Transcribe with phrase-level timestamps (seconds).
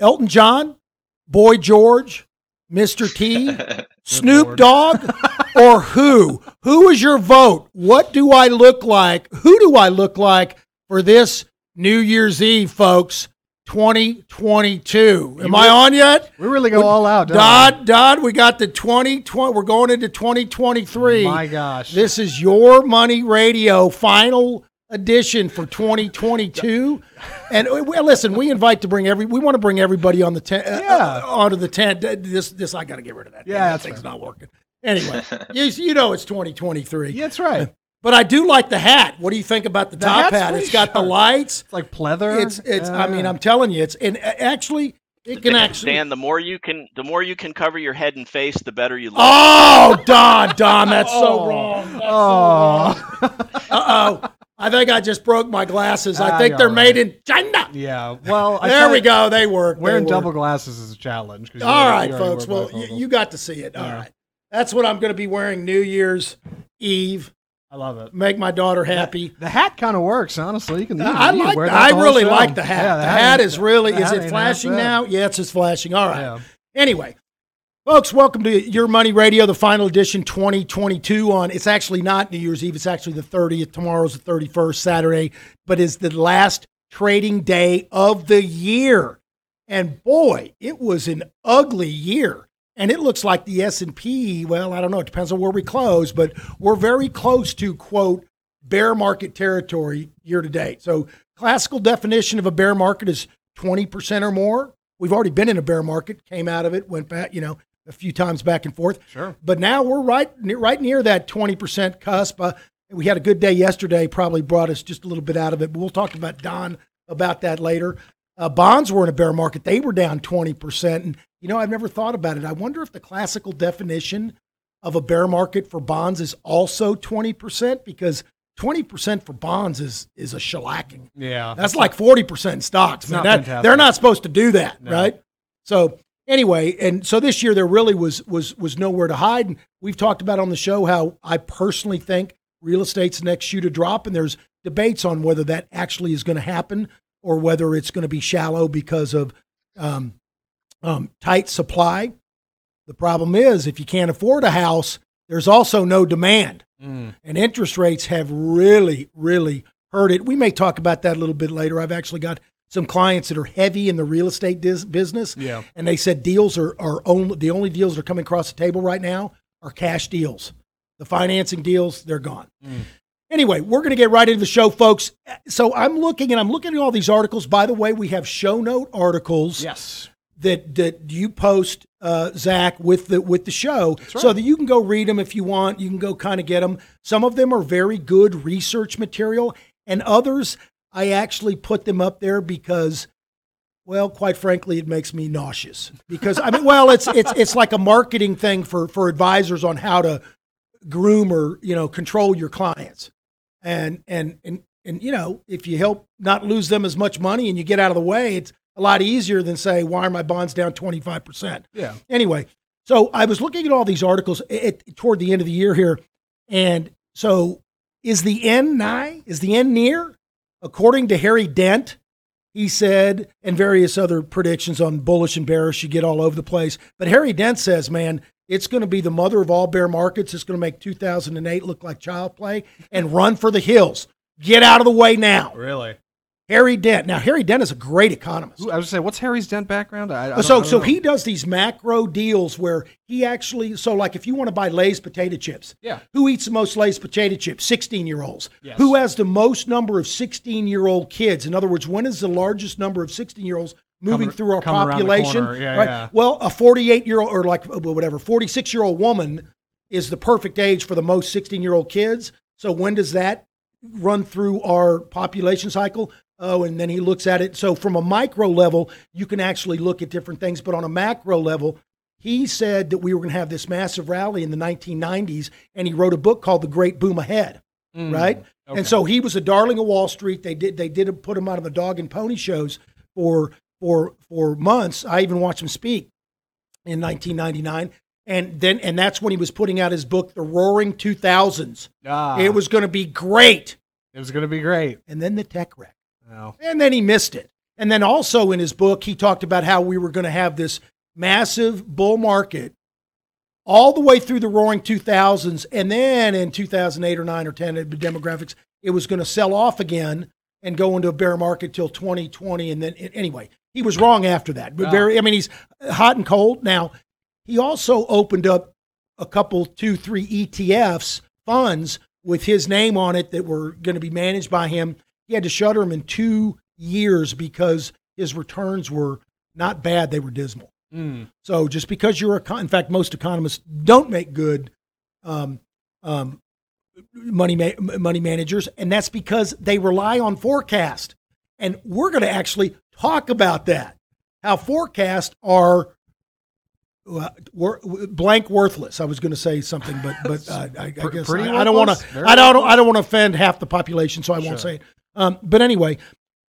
[0.00, 0.76] Elton John,
[1.26, 2.26] Boy George,
[2.72, 3.12] Mr.
[3.12, 3.56] T,
[4.04, 5.10] Snoop Dogg,
[5.56, 6.42] or who?
[6.62, 7.68] Who is your vote?
[7.72, 9.32] What do I look like?
[9.32, 10.56] Who do I look like
[10.88, 13.28] for this New Year's Eve, folks?
[13.66, 15.40] 2022.
[15.42, 16.32] Am I on yet?
[16.38, 17.28] We really go all out.
[17.28, 17.38] don't we?
[17.38, 19.52] Dodd, Dodd, we got the 2020.
[19.52, 21.24] We're going into 2023.
[21.24, 21.92] My gosh.
[21.92, 27.02] This is your money radio final edition for 2022.
[27.50, 29.26] and uh, well, listen, we invite to bring every.
[29.26, 30.66] We want to bring everybody on the tent.
[30.66, 30.96] Uh, Yeah.
[30.96, 32.04] uh, onto the tent.
[32.04, 33.46] Uh, This, this, I got to get rid of that.
[33.46, 34.10] Yeah, that that's thing's fair.
[34.12, 34.48] not working.
[34.84, 35.22] Anyway,
[35.52, 37.10] you, you know it's 2023.
[37.10, 37.72] Yeah, that's right.
[38.00, 39.16] But I do like the hat.
[39.18, 40.54] What do you think about the, The top hat?
[40.54, 41.62] It's got the lights.
[41.62, 42.40] It's like pleather.
[42.44, 42.88] It's it's.
[42.88, 44.94] I mean, I'm telling you, it's and uh, actually
[45.24, 45.92] it can actually.
[45.94, 48.70] Dan, the more you can, the more you can cover your head and face, the
[48.70, 49.18] better you look.
[49.20, 51.48] Oh, Don, Don, that's so Oh.
[51.48, 51.92] wrong.
[51.92, 53.58] That's Oh.
[53.70, 54.28] Uh oh.
[54.58, 56.20] I think I just broke my glasses.
[56.20, 57.68] I Ah, think they're all made in China.
[57.72, 58.16] yeah.
[58.26, 59.28] Well, I There we go.
[59.28, 59.76] They work.
[59.78, 60.10] They Wearing work.
[60.10, 61.52] double glasses is a challenge.
[61.62, 62.46] All right, folks.
[62.48, 63.76] Well, you, you got to see it.
[63.76, 63.94] All Yeah.
[63.94, 64.10] right.
[64.50, 66.36] That's what I'm going to be wearing New Year's
[66.80, 67.32] Eve.
[67.70, 68.14] I love it.
[68.14, 69.34] Make my daughter happy.
[69.38, 70.80] The hat kind of works, honestly.
[70.80, 70.96] You can.
[70.98, 71.54] You, I like.
[71.56, 72.30] wear I really show.
[72.30, 72.82] like the hat.
[72.82, 73.92] Yeah, the, hat ain't- is really.
[73.92, 75.04] Is it flashing now?
[75.04, 75.92] Yes, it's just flashing.
[75.92, 76.20] All right.
[76.20, 76.38] Yeah.
[76.74, 77.14] Anyway,
[77.88, 82.36] folks, welcome to Your Money Radio, the final edition 2022 on it's actually not New
[82.36, 83.72] Year's Eve, it's actually the 30th.
[83.72, 85.32] Tomorrow's the 31st, Saturday,
[85.66, 89.20] but is the last trading day of the year.
[89.66, 92.50] And boy, it was an ugly year.
[92.76, 95.62] And it looks like the S&P, well, I don't know, it depends on where we
[95.62, 98.26] close, but we're very close to quote
[98.62, 100.82] bear market territory year to date.
[100.82, 104.74] So, classical definition of a bear market is 20% or more.
[104.98, 107.56] We've already been in a bear market, came out of it, went back, you know,
[107.88, 108.98] a few times back and forth.
[109.08, 109.34] Sure.
[109.42, 112.40] But now we're right right near that 20% cusp.
[112.40, 112.52] Uh,
[112.90, 115.60] we had a good day yesterday, probably brought us just a little bit out of
[115.62, 117.96] it, but we'll talk about Don about that later.
[118.36, 119.64] Uh, bonds were in a bear market.
[119.64, 120.94] They were down 20%.
[120.96, 122.44] And, you know, I've never thought about it.
[122.44, 124.34] I wonder if the classical definition
[124.82, 128.22] of a bear market for bonds is also 20% because
[128.60, 131.08] 20% for bonds is, is a shellacking.
[131.16, 131.54] Yeah.
[131.56, 133.08] That's like 40% stocks.
[133.10, 133.22] Man.
[133.24, 134.92] That- they're not supposed to do that, No.
[134.92, 135.20] right?
[135.64, 139.46] So anyway, and so this year there really was was was nowhere to hide.
[139.48, 143.46] And we've talked about on the show how I personally think real estate's the next
[143.46, 146.88] shoe to drop, and there's debates on whether that actually is going to happen
[147.22, 149.32] or whether it's going to be shallow because of
[149.76, 150.14] um,
[150.82, 152.12] um, tight supply.
[152.86, 157.16] The problem is if you can't afford a house, there's also no demand Mm.
[157.24, 160.24] and interest rates have really, really hurt it.
[160.24, 161.80] We may talk about that a little bit later.
[161.80, 162.38] I've actually got
[162.70, 165.62] some clients that are heavy in the real estate dis- business, Yeah.
[165.74, 168.56] and they said deals are, are only the only deals that are coming across the
[168.58, 170.52] table right now are cash deals.
[170.98, 172.48] The financing deals, they're gone.
[173.30, 175.12] Anyway, we're going to get right into the show, folks.
[175.48, 177.46] So I'm looking and I'm looking at all these articles.
[177.46, 180.08] By the way, we have show note articles Yes.
[180.38, 184.64] that that you post, uh, Zach, with the with the show, so that you can
[184.66, 185.78] go read them if you want.
[185.78, 186.78] You can go kind of get them.
[187.04, 189.54] Some of them are very good research material,
[189.86, 190.56] and others
[190.92, 193.08] I actually put them up there because,
[193.84, 195.92] well, quite frankly, it makes me nauseous.
[196.08, 199.76] Because I mean, well, it's it's it's like a marketing thing for for advisors on
[199.76, 200.22] how to
[200.88, 203.10] groom or you know control your clients,
[203.62, 207.48] and and and and you know if you help not lose them as much money
[207.48, 210.10] and you get out of the way, it's a lot easier than say why are
[210.10, 211.66] my bonds down twenty five percent.
[211.72, 211.94] Yeah.
[212.08, 212.46] Anyway,
[212.86, 215.74] so I was looking at all these articles at, toward the end of the year
[215.74, 215.98] here,
[216.48, 217.62] and so
[218.02, 219.22] is the end nigh?
[219.26, 220.14] Is the end near?
[220.60, 221.96] According to Harry Dent,
[222.54, 226.42] he said, and various other predictions on bullish and bearish, you get all over the
[226.42, 226.78] place.
[226.98, 230.34] But Harry Dent says, man, it's going to be the mother of all bear markets.
[230.34, 234.08] It's going to make 2008 look like child play and run for the hills.
[234.40, 235.54] Get out of the way now.
[235.54, 235.96] Really?
[236.48, 237.06] Harry Dent.
[237.06, 238.62] Now, Harry Dent is a great economist.
[238.62, 240.10] I was gonna say, what's Harry's Dent background?
[240.10, 240.84] I, I so so know.
[240.84, 244.68] he does these macro deals where he actually so like if you want to buy
[244.68, 246.00] Lay's potato chips, Yeah.
[246.14, 247.64] who eats the most Lay's potato chips?
[247.64, 248.48] Sixteen year olds.
[248.62, 248.78] Yes.
[248.78, 251.44] Who has the most number of sixteen year old kids?
[251.44, 254.54] In other words, when is the largest number of sixteen year olds moving Coming- through
[254.54, 255.44] our coming around the population?
[255.60, 255.84] Yeah, right.
[255.88, 256.08] yeah.
[256.12, 259.52] Well, a forty eight year old or like uh, whatever forty six year old woman
[259.90, 262.32] is the perfect age for the most sixteen year old kids.
[262.56, 263.46] So when does that
[263.82, 266.10] run through our population cycle.
[266.38, 267.56] Oh, and then he looks at it.
[267.56, 270.88] So from a micro level, you can actually look at different things, but on a
[270.88, 271.78] macro level,
[272.20, 275.86] he said that we were going to have this massive rally in the 1990s, and
[275.88, 277.62] he wrote a book called The Great Boom Ahead,
[277.96, 278.38] Mm, right?
[278.68, 278.78] okay.
[278.78, 280.42] And so he was a darling of Wall Street.
[280.42, 282.78] They did they did put him out of the dog and pony shows
[283.14, 285.04] for for for months.
[285.04, 286.10] I even watched him speak
[286.84, 287.90] in 1999.
[288.28, 291.88] And then, and that's when he was putting out his book, The Roaring 2000s.
[292.06, 293.76] Ah, It was going to be great.
[294.12, 294.98] it was going to be great.
[295.08, 295.96] And then the tech wreck.
[296.30, 296.54] Wow.
[296.60, 297.50] And then he missed it.
[297.78, 300.56] And then also in his book, he talked about how we were going to have
[300.56, 300.78] this
[301.16, 302.74] massive bull market
[303.64, 305.64] all the way through the roaring 2000s.
[305.72, 309.54] And then in 2008 or 9 or 10, the demographics, it was going to sell
[309.54, 310.30] off again
[310.62, 312.70] and go into a bear market till 2020.
[312.70, 314.76] And then, anyway, he was wrong after that.
[314.76, 315.48] But very, I mean, he's
[315.90, 316.62] hot and cold.
[316.64, 316.92] Now,
[317.48, 318.74] he also opened up
[319.16, 324.00] a couple, two, three ETFs, funds with his name on it that were going to
[324.00, 324.96] be managed by him.
[325.26, 329.20] He had to shutter them in two years because his returns were
[329.54, 330.70] not bad, they were dismal.
[330.94, 331.30] Mm.
[331.42, 334.70] So just because you're a, in fact, most economists don't make good
[335.24, 335.60] um,
[336.02, 336.42] um,
[337.14, 341.14] money ma- money managers, and that's because they rely on forecast.
[341.58, 343.96] And we're going to actually talk about that.
[344.42, 345.96] How forecasts are
[347.10, 347.30] uh,
[348.08, 349.00] blank worthless.
[349.00, 351.76] I was going to say something, but but uh, I, I, guess I, I, don't
[351.76, 352.24] want to.
[352.26, 352.64] I don't.
[352.64, 354.82] I don't want to offend half the population, so I won't say it.
[355.14, 355.98] Um, but anyway,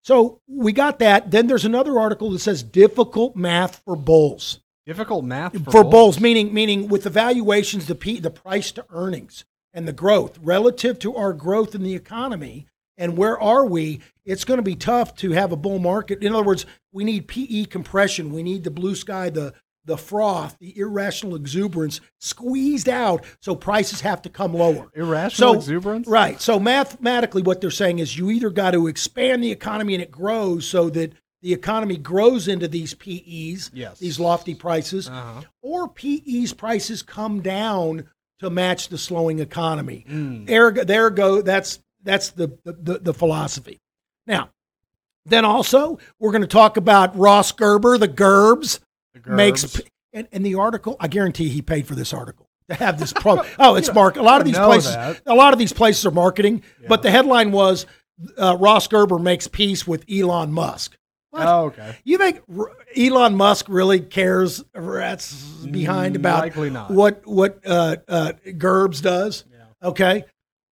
[0.03, 1.31] so we got that.
[1.31, 4.59] Then there's another article that says difficult math for bulls.
[4.85, 5.91] Difficult math for, for bulls.
[5.91, 10.38] bulls, meaning meaning with the valuations, the P, the price to earnings, and the growth
[10.41, 12.67] relative to our growth in the economy.
[12.95, 14.01] And where are we?
[14.23, 16.21] It's going to be tough to have a bull market.
[16.21, 18.31] In other words, we need PE compression.
[18.31, 19.53] We need the blue sky, the
[19.85, 24.89] the froth, the irrational exuberance squeezed out, so prices have to come lower.
[24.94, 26.07] Irrational so, exuberance?
[26.07, 26.39] Right.
[26.41, 30.12] So mathematically, what they're saying is you either got to expand the economy and it
[30.12, 34.00] grows so that the economy grows into these PEs, yes.
[34.00, 35.41] these lofty prices, uh-huh.
[35.62, 38.06] or PEs prices come down
[38.39, 40.06] to match the slowing economy.
[40.09, 40.50] Mm.
[40.50, 41.41] Ergo, there go.
[41.41, 43.81] That's that's the, the the philosophy.
[44.25, 44.51] Now,
[45.25, 48.79] then also we're going to talk about Ross Gerber, the Gerbs
[49.25, 49.81] makes
[50.13, 50.95] and, and the article.
[51.00, 53.42] I guarantee he paid for this article to have this pro.
[53.60, 54.15] oh, it's mark.
[54.18, 54.94] A lot of these places.
[54.94, 55.21] That.
[55.25, 56.63] A lot of these places are marketing.
[56.81, 56.88] Yeah.
[56.89, 57.86] But the headline was
[58.38, 60.98] uh, Ross Gerber makes peace with Elon Musk.
[61.31, 61.48] What?
[61.48, 61.98] Oh, okay.
[62.04, 62.42] You think
[62.95, 64.63] Elon Musk really cares?
[64.74, 65.33] That's
[65.65, 66.56] behind about
[66.92, 69.44] what what uh, uh, Gerbs does.
[69.51, 69.89] Yeah.
[69.89, 70.25] Okay,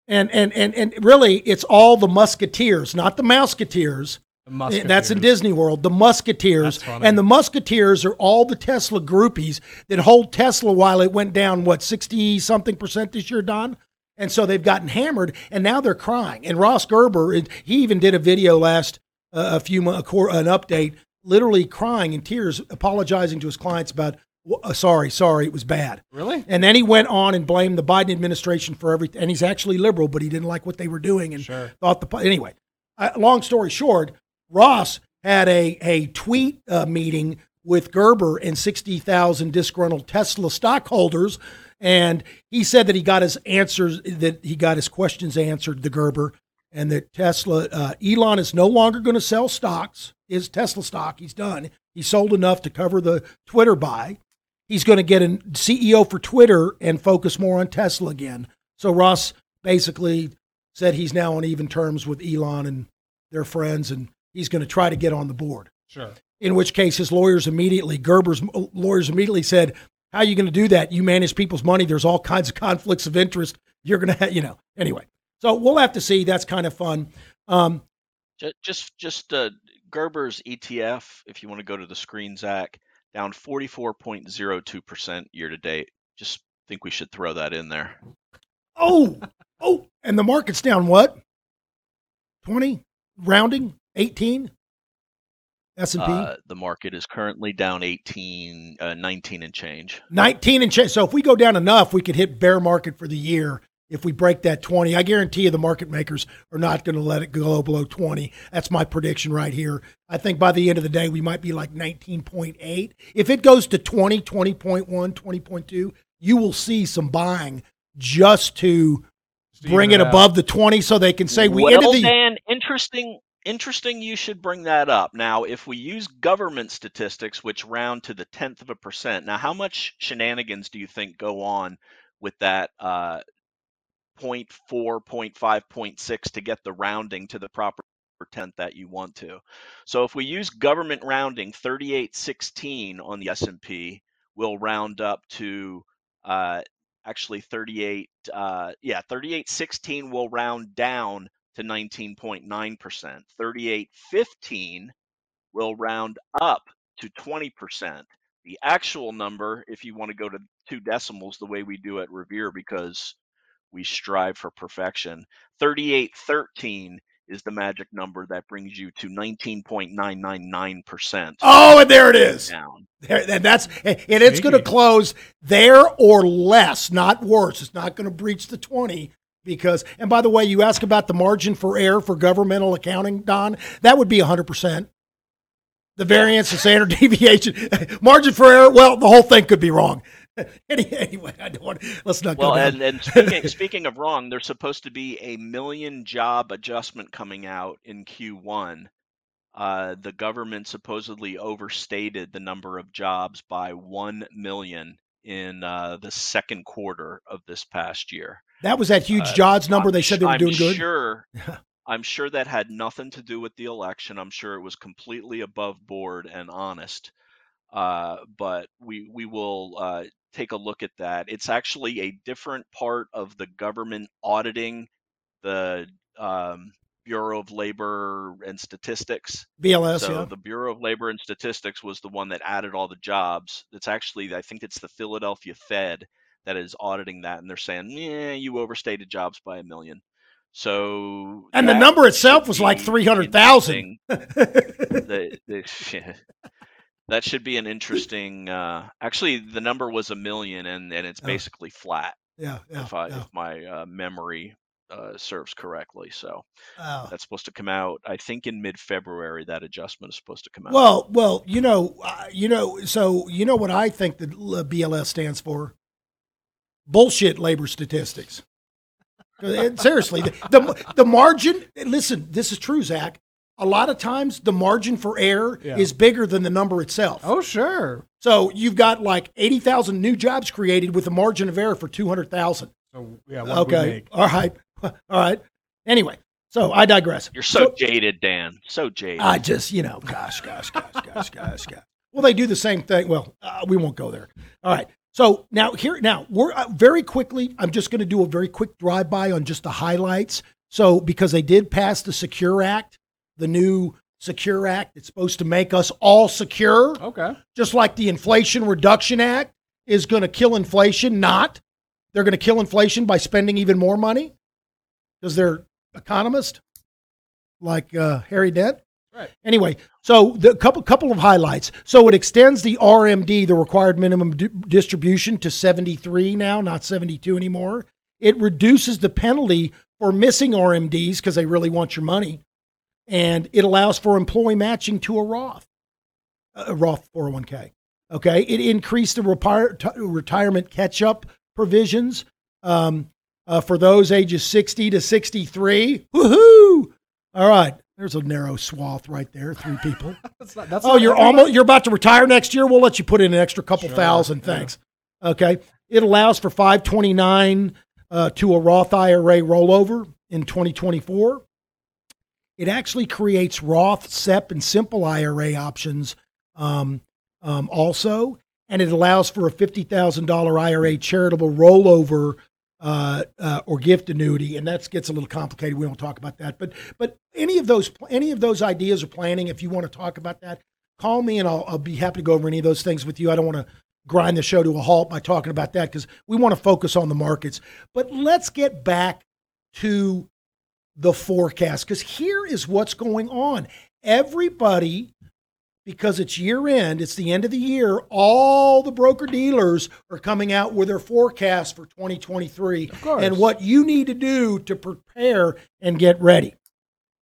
[0.07, 4.19] and and and and really, it's all the Musketeers, not the Mouseketeers.
[4.47, 5.83] That's in Disney World.
[5.83, 6.81] The Musketeers.
[6.88, 11.63] And the Musketeers are all the Tesla groupies that hold Tesla while it went down,
[11.63, 13.77] what, 60 something percent this year, Don?
[14.17, 16.45] And so they've gotten hammered and now they're crying.
[16.45, 17.33] And Ross Gerber,
[17.63, 18.99] he even did a video last,
[19.33, 24.17] uh, a few months, an update, literally crying in tears, apologizing to his clients about,
[24.63, 26.03] uh, sorry, sorry, it was bad.
[26.11, 26.43] Really?
[26.47, 29.21] And then he went on and blamed the Biden administration for everything.
[29.21, 31.71] And he's actually liberal, but he didn't like what they were doing and sure.
[31.79, 32.53] thought the, anyway.
[32.97, 34.11] Uh, long story short,
[34.51, 41.39] Ross had a, a tweet uh, meeting with Gerber and 60,000 disgruntled Tesla stockholders.
[41.80, 45.89] And he said that he got his answers, that he got his questions answered, the
[45.89, 46.33] Gerber,
[46.71, 51.19] and that Tesla, uh, Elon is no longer going to sell stocks, his Tesla stock.
[51.19, 51.69] He's done.
[51.94, 54.18] He sold enough to cover the Twitter buy.
[54.68, 58.48] He's going to get a CEO for Twitter and focus more on Tesla again.
[58.77, 59.33] So Ross
[59.63, 60.30] basically
[60.74, 62.86] said he's now on even terms with Elon and
[63.31, 63.92] their friends.
[63.92, 65.69] And he's going to try to get on the board.
[65.87, 66.11] Sure.
[66.39, 68.41] In which case, his lawyers immediately, Gerber's
[68.73, 69.73] lawyers immediately said,
[70.11, 70.91] How are you going to do that?
[70.91, 71.85] You manage people's money.
[71.85, 73.57] There's all kinds of conflicts of interest.
[73.83, 75.05] You're going to, have, you know, anyway.
[75.41, 76.23] So we'll have to see.
[76.23, 77.09] That's kind of fun.
[77.47, 77.81] Um,
[78.63, 79.51] just, just uh,
[79.91, 82.79] Gerber's ETF, if you want to go to the screen, Zach,
[83.13, 85.89] down 44.02% year to date.
[86.17, 88.00] Just think we should throw that in there.
[88.75, 89.19] Oh,
[89.59, 91.17] oh, and the market's down what?
[92.45, 92.83] 20?
[93.17, 94.51] rounding 18
[95.77, 96.03] S&P?
[96.03, 100.01] Uh, the market is currently down 18, uh, 19 and change.
[100.10, 100.91] 19 and change.
[100.91, 103.62] So if we go down enough, we could hit bear market for the year.
[103.89, 107.01] If we break that 20, I guarantee you the market makers are not going to
[107.01, 108.31] let it go below 20.
[108.53, 109.81] That's my prediction right here.
[110.07, 112.91] I think by the end of the day, we might be like 19.8.
[113.13, 117.63] If it goes to 20, 20.1, 20.2, you will see some buying
[117.98, 119.03] just to
[119.63, 123.19] bring it, above the 20 so they can say we well, ended the Dan, interesting
[123.45, 125.13] interesting you should bring that up.
[125.13, 129.25] Now, if we use government statistics which round to the tenth of a percent.
[129.25, 131.77] Now, how much shenanigans do you think go on
[132.19, 133.21] with that uh
[134.19, 137.81] 0.4, 0.5, 0.6 to get the rounding to the proper
[138.31, 139.39] tenth that you want to.
[139.86, 144.03] So if we use government rounding 3816 on the S&P,
[144.36, 145.83] we'll round up to
[146.24, 146.62] uh,
[147.05, 152.48] actually 38 uh, yeah 3816 will round down to 19.9%
[153.38, 154.91] 3815
[155.53, 156.63] will round up
[157.00, 158.03] to 20%
[158.43, 162.00] the actual number if you want to go to two decimals the way we do
[162.00, 163.15] at revere because
[163.72, 165.25] we strive for perfection
[165.60, 167.00] 3813
[167.31, 171.36] is the magic number that brings you to 19.999%.
[171.41, 172.50] Oh, and there it is.
[172.50, 172.86] Down.
[173.00, 177.62] There, and that's and it's going to close there or less, not worse.
[177.62, 179.12] It's not going to breach the 20
[179.43, 183.21] because and by the way, you ask about the margin for error for governmental accounting,
[183.21, 184.88] Don, that would be 100%.
[185.98, 187.55] The variance, the standard deviation,
[188.01, 190.01] margin for error, well, the whole thing could be wrong.
[190.69, 191.83] anyway, I don't want.
[192.05, 192.38] Let's not.
[192.38, 197.12] Well, and, and speaking, speaking of wrong, there's supposed to be a million job adjustment
[197.12, 198.86] coming out in Q1.
[199.53, 206.12] Uh, the government supposedly overstated the number of jobs by one million in uh, the
[206.12, 208.41] second quarter of this past year.
[208.63, 209.89] That was that huge uh, jobs number.
[209.89, 210.75] I'm they said they were I'm doing good.
[210.75, 211.25] Sure.
[211.88, 214.20] I'm sure that had nothing to do with the election.
[214.20, 217.12] I'm sure it was completely above board and honest.
[217.74, 220.03] Uh, but we we will uh,
[220.34, 221.25] take a look at that.
[221.30, 224.88] It's actually a different part of the government auditing
[225.44, 225.88] the
[226.18, 226.72] um,
[227.03, 229.46] Bureau of Labor and Statistics.
[229.62, 230.25] BLS, so yeah.
[230.25, 233.65] The Bureau of Labor and Statistics was the one that added all the jobs.
[233.72, 236.06] It's actually, I think it's the Philadelphia Fed
[236.45, 240.01] that is auditing that, and they're saying, yeah, you overstated jobs by a million.
[240.53, 244.00] So and the number itself was like three hundred thousand.
[244.07, 245.39] that
[247.21, 248.50] should be an interesting.
[248.50, 252.15] Uh, actually, the number was a million, and and it's basically flat.
[252.38, 253.21] Yeah, yeah, if I yeah.
[253.21, 254.55] if my uh, memory
[254.91, 256.10] uh, serves correctly.
[256.12, 256.43] So
[256.79, 257.07] oh.
[257.10, 258.01] that's supposed to come out.
[258.05, 260.74] I think in mid February that adjustment is supposed to come out.
[260.74, 265.05] Well, well, you know, uh, you know, so you know what I think the BLS
[265.05, 265.75] stands for?
[266.88, 268.43] Bullshit labor statistics.
[269.41, 271.65] Seriously, the, the, the margin.
[271.75, 273.19] Listen, this is true, Zach.
[273.57, 275.77] A lot of times, the margin for error yeah.
[275.77, 277.21] is bigger than the number itself.
[277.23, 278.05] Oh, sure.
[278.19, 281.88] So you've got like eighty thousand new jobs created with a margin of error for
[281.88, 282.71] two hundred thousand.
[282.93, 285.41] So yeah, okay, all right, all right.
[285.85, 286.17] Anyway,
[286.50, 287.29] so I digress.
[287.33, 288.59] You're so, so jaded, Dan.
[288.67, 289.21] So jaded.
[289.21, 291.83] I just, you know, gosh, gosh, gosh, gosh, gosh, gosh.
[292.11, 293.07] Well, they do the same thing.
[293.07, 294.27] Well, uh, we won't go there.
[294.63, 294.88] All right.
[295.13, 297.53] So now here, now we're uh, very quickly.
[297.60, 300.41] I'm just going to do a very quick drive by on just the highlights.
[300.70, 302.98] So because they did pass the Secure Act,
[303.38, 306.96] the new Secure Act, it's supposed to make us all secure.
[307.01, 307.36] Okay.
[307.56, 309.53] Just like the Inflation Reduction Act
[309.86, 311.20] is going to kill inflation.
[311.20, 311.60] Not,
[312.13, 314.34] they're going to kill inflation by spending even more money
[315.20, 316.62] because they're economists
[317.60, 318.80] like uh, Harry Dent.
[319.13, 319.30] Right.
[319.44, 321.72] Anyway, so the couple couple of highlights.
[321.84, 327.86] So it extends the RMD, the required minimum distribution, to 73 now, not 72 anymore.
[328.20, 332.41] It reduces the penalty for missing RMDs because they really want your money,
[333.08, 335.68] and it allows for employee matching to a Roth,
[336.56, 337.72] a Roth 401k.
[338.12, 341.25] Okay, it increased the t- retirement catch-up
[341.56, 342.25] provisions
[342.63, 343.10] um,
[343.48, 346.08] uh, for those ages 60 to 63.
[346.13, 346.91] Woohoo!
[347.34, 349.53] All right, there's a narrow swath right there.
[349.53, 350.15] Three people.
[350.39, 352.65] that's not, that's oh, you're almost you're about to retire next year.
[352.65, 354.41] We'll let you put in an extra couple sure, thousand.
[354.41, 354.79] Thanks.
[355.22, 355.29] Yeah.
[355.29, 355.60] Okay.
[355.88, 357.75] It allows for 529
[358.10, 361.43] uh, to a Roth IRA rollover in 2024.
[362.58, 366.15] It actually creates Roth, SEP, and simple IRA options
[366.55, 367.01] um,
[367.43, 372.38] um, also, and it allows for a $50,000 IRA charitable rollover
[372.81, 375.77] uh, uh, or gift annuity, and that gets a little complicated.
[375.77, 379.07] We don't talk about that, but but any of those any of those ideas or
[379.07, 380.61] planning, if you want to talk about that,
[381.00, 383.19] call me and I'll, I'll be happy to go over any of those things with
[383.19, 383.31] you.
[383.31, 383.65] I don't want to
[384.07, 386.95] grind the show to a halt by talking about that because we want to focus
[386.95, 387.61] on the markets.
[387.93, 389.25] But let's get back
[389.75, 390.27] to
[390.95, 393.67] the forecast because here is what's going on.
[394.03, 395.13] Everybody
[395.85, 400.19] because it's year end, it's the end of the year, all the broker dealers are
[400.19, 405.55] coming out with their forecast for 2023 and what you need to do to prepare
[405.79, 406.55] and get ready.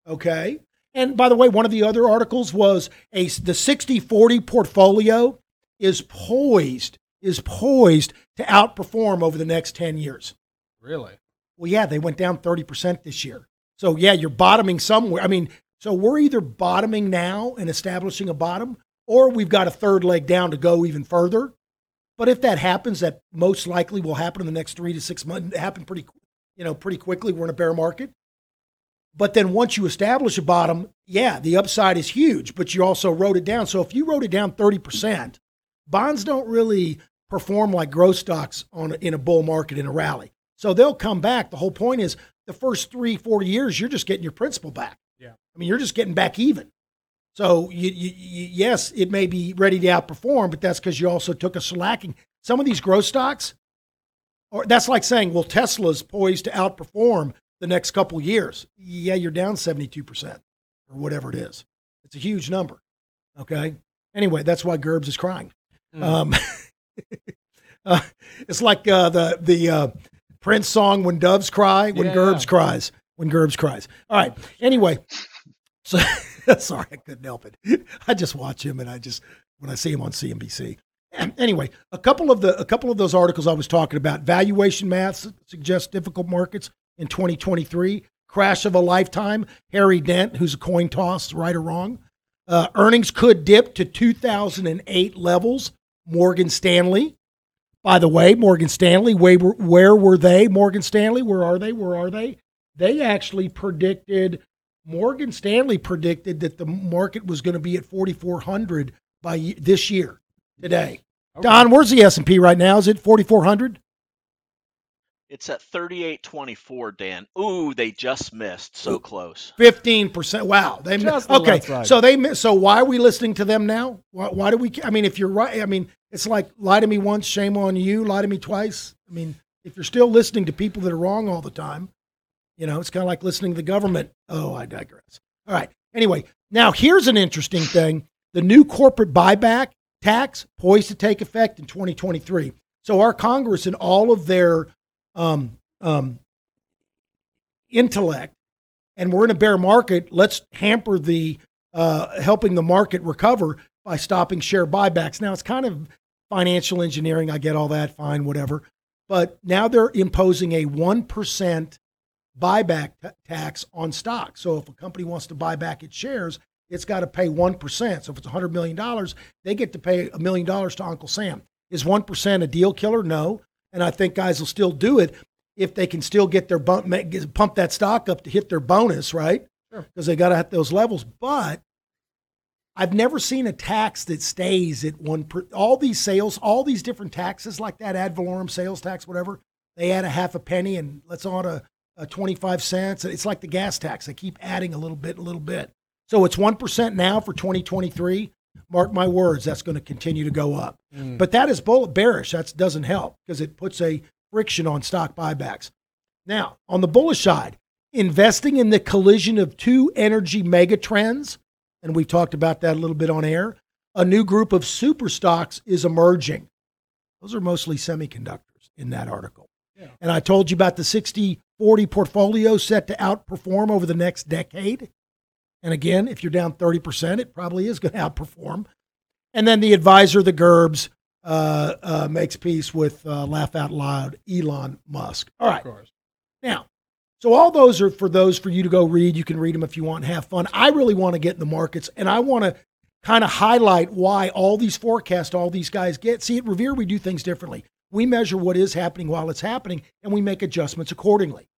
[0.06, 0.58] Okay?
[0.92, 5.38] And by the way, one of the other articles was a the 60/40 portfolio
[5.78, 10.34] is poised is poised to outperform over the next 10 years.
[10.80, 11.12] Really?
[11.56, 13.46] Well, yeah, they went down 30% this year.
[13.76, 15.22] So, yeah, you're bottoming somewhere.
[15.22, 15.48] I mean,
[15.80, 20.26] so we're either bottoming now and establishing a bottom, or we've got a third leg
[20.26, 21.54] down to go even further.
[22.18, 25.24] But if that happens, that most likely will happen in the next three to six
[25.24, 25.56] months.
[25.56, 26.06] Happen pretty,
[26.54, 27.32] you know, pretty quickly.
[27.32, 28.10] We're in a bear market.
[29.16, 33.10] But then once you establish a bottom, yeah, the upside is huge, but you also
[33.10, 33.66] wrote it down.
[33.66, 35.38] So if you wrote it down 30%,
[35.88, 36.98] bonds don't really
[37.30, 40.30] perform like growth stocks on in a bull market in a rally.
[40.56, 41.50] So they'll come back.
[41.50, 44.98] The whole point is the first three, four years, you're just getting your principal back.
[45.54, 46.70] I mean, you're just getting back even.
[47.36, 51.08] So you, you, you, yes, it may be ready to outperform, but that's because you
[51.08, 52.14] also took a slacking.
[52.42, 53.54] Some of these growth stocks,
[54.50, 57.34] or that's like saying, well, Tesla's poised to outperform.
[57.60, 60.40] the next couple years, yeah, you're down 72%
[60.88, 61.64] or whatever it is.
[62.04, 62.82] It's a huge number.
[63.38, 63.76] Okay.
[64.14, 65.52] Anyway, that's why Gerbs is crying.
[65.94, 66.02] Mm.
[66.02, 66.34] Um,
[67.84, 68.00] uh,
[68.48, 69.88] it's like uh, the the uh,
[70.40, 72.48] Prince song "When Doves Cry," when yeah, Gerbs yeah.
[72.48, 73.88] cries, when Gerbs cries.
[74.08, 74.36] All right.
[74.60, 74.98] Anyway,
[75.84, 75.98] so
[76.58, 77.86] sorry, I couldn't help it.
[78.06, 79.22] I just watch him, and I just
[79.58, 80.78] when I see him on CNBC.
[81.38, 84.88] Anyway, a couple of the a couple of those articles I was talking about, valuation
[84.88, 88.04] math suggests difficult markets in 2023.
[88.28, 89.44] Crash of a lifetime.
[89.72, 91.98] Harry Dent, who's a coin toss, right or wrong.
[92.46, 95.72] Uh, earnings could dip to 2008 levels.
[96.06, 97.16] Morgan Stanley.
[97.82, 100.48] By the way, Morgan Stanley, where, where were they?
[100.48, 101.72] Morgan Stanley, where are they?
[101.72, 102.36] Where are they?
[102.76, 104.42] They actually predicted,
[104.90, 108.92] Morgan Stanley predicted that the market was going to be at 4,400
[109.22, 110.20] by this year,
[110.60, 111.00] today.
[111.36, 111.48] Okay.
[111.48, 112.78] Don, where's the S&P right now?
[112.78, 113.78] Is it 4,400?
[115.28, 117.26] It's at 38.24, Dan.
[117.38, 118.76] Ooh, they just missed.
[118.76, 119.52] So close.
[119.60, 120.42] 15%.
[120.42, 120.80] Wow.
[120.82, 121.60] They just Okay.
[121.84, 122.40] So they missed.
[122.40, 124.00] so why are we listening to them now?
[124.10, 126.86] Why, why do we I mean, if you're right, I mean, it's like lie to
[126.88, 128.96] me once, shame on you, lie to me twice.
[129.08, 131.90] I mean, if you're still listening to people that are wrong all the time,
[132.60, 134.10] you know, it's kind of like listening to the government.
[134.28, 135.18] Oh, I digress.
[135.48, 135.70] All right.
[135.94, 138.06] Anyway, now here's an interesting thing.
[138.34, 139.68] The new corporate buyback
[140.02, 142.52] tax poised to take effect in 2023.
[142.84, 144.66] So our Congress and all of their
[145.14, 146.18] um, um,
[147.70, 148.34] intellect
[148.94, 151.38] and we're in a bear market, let's hamper the
[151.72, 155.18] uh, helping the market recover by stopping share buybacks.
[155.18, 155.88] Now it's kind of
[156.28, 157.30] financial engineering.
[157.30, 158.64] I get all that, fine, whatever.
[159.08, 161.78] But now they're imposing a one percent
[162.38, 164.36] buyback t- tax on stock.
[164.36, 167.54] So if a company wants to buy back its shares, it's got to pay one
[167.54, 168.04] percent.
[168.04, 171.08] So if it's hundred million dollars, they get to pay a million dollars to Uncle
[171.08, 171.42] Sam.
[171.70, 173.02] Is one percent a deal killer?
[173.02, 173.40] No
[173.72, 175.14] and I think guys will still do it
[175.56, 178.60] if they can still get their bump, make, pump that stock up to hit their
[178.60, 179.46] bonus, right?
[179.70, 180.04] Because sure.
[180.04, 181.04] they got to hit those levels.
[181.04, 181.62] But
[182.74, 185.24] I've never seen a tax that stays at one.
[185.24, 189.40] Per, all these sales, all these different taxes like that, ad valorem sales tax, whatever.
[189.76, 191.62] They add a half a penny and let's on a,
[192.00, 193.04] a 25 cents.
[193.04, 194.06] It's like the gas tax.
[194.06, 195.70] They keep adding a little bit, a little bit.
[196.08, 198.32] So it's 1% now for 2023
[198.70, 200.78] mark my words, that's going to continue to go up.
[200.94, 201.18] Mm.
[201.18, 202.32] But that is bullet bearish.
[202.32, 205.70] That doesn't help because it puts a friction on stock buybacks.
[206.26, 207.58] Now, on the bullish side,
[207.92, 211.38] investing in the collision of two energy megatrends,
[211.82, 213.56] and we've talked about that a little bit on air,
[213.94, 216.48] a new group of super stocks is emerging.
[217.20, 219.49] Those are mostly semiconductors in that article.
[219.80, 219.88] Yeah.
[220.00, 224.28] And I told you about the 60 40 portfolio set to outperform over the next
[224.28, 224.90] decade.
[225.62, 228.66] And again, if you're down 30%, it probably is going to outperform.
[229.34, 230.88] And then the advisor, the Gerbs,
[231.22, 235.30] uh, uh, makes peace with uh, laugh out loud Elon Musk.
[235.38, 235.58] All right.
[235.58, 235.92] Of course.
[236.42, 236.66] Now,
[237.20, 239.16] so all those are for those for you to go read.
[239.16, 240.46] You can read them if you want and have fun.
[240.54, 242.56] I really want to get in the markets and I want to
[243.02, 246.22] kind of highlight why all these forecasts, all these guys get.
[246.22, 247.64] See, at Revere, we do things differently.
[247.90, 251.48] We measure what is happening while it's happening and we make adjustments accordingly.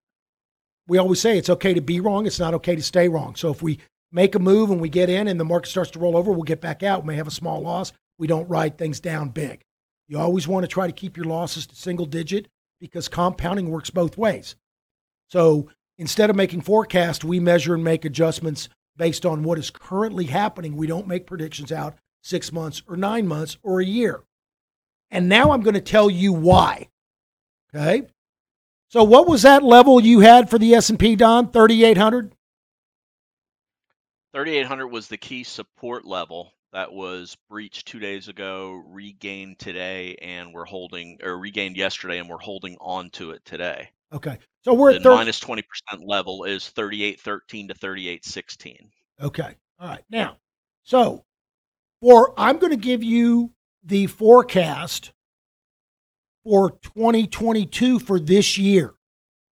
[0.86, 3.34] We always say it's okay to be wrong, it's not okay to stay wrong.
[3.36, 3.78] So if we
[4.10, 6.42] make a move and we get in and the market starts to roll over, we'll
[6.42, 7.02] get back out.
[7.02, 7.92] We may have a small loss.
[8.18, 9.62] We don't write things down big.
[10.08, 12.48] You always want to try to keep your losses to single digit
[12.80, 14.56] because compounding works both ways.
[15.28, 20.26] So instead of making forecasts, we measure and make adjustments based on what is currently
[20.26, 20.76] happening.
[20.76, 24.22] We don't make predictions out six months or nine months or a year.
[25.12, 26.88] And now I'm going to tell you why.
[27.74, 28.06] Okay.
[28.88, 31.50] So what was that level you had for the S&P, Don?
[31.50, 32.34] 3,800?
[34.34, 40.54] 3800 was the key support level that was breached two days ago, regained today, and
[40.54, 43.90] we're holding, or regained yesterday, and we're holding on to it today.
[44.14, 44.38] Okay.
[44.64, 45.16] So we're the at 30...
[45.16, 45.62] minus 20%
[46.06, 48.90] level is 3813 to 3816.
[49.20, 49.54] Okay.
[49.78, 50.02] All right.
[50.08, 50.38] Now,
[50.84, 51.24] so
[52.00, 53.50] for I'm going to give you
[53.84, 55.12] the forecast
[56.44, 58.94] for 2022 for this year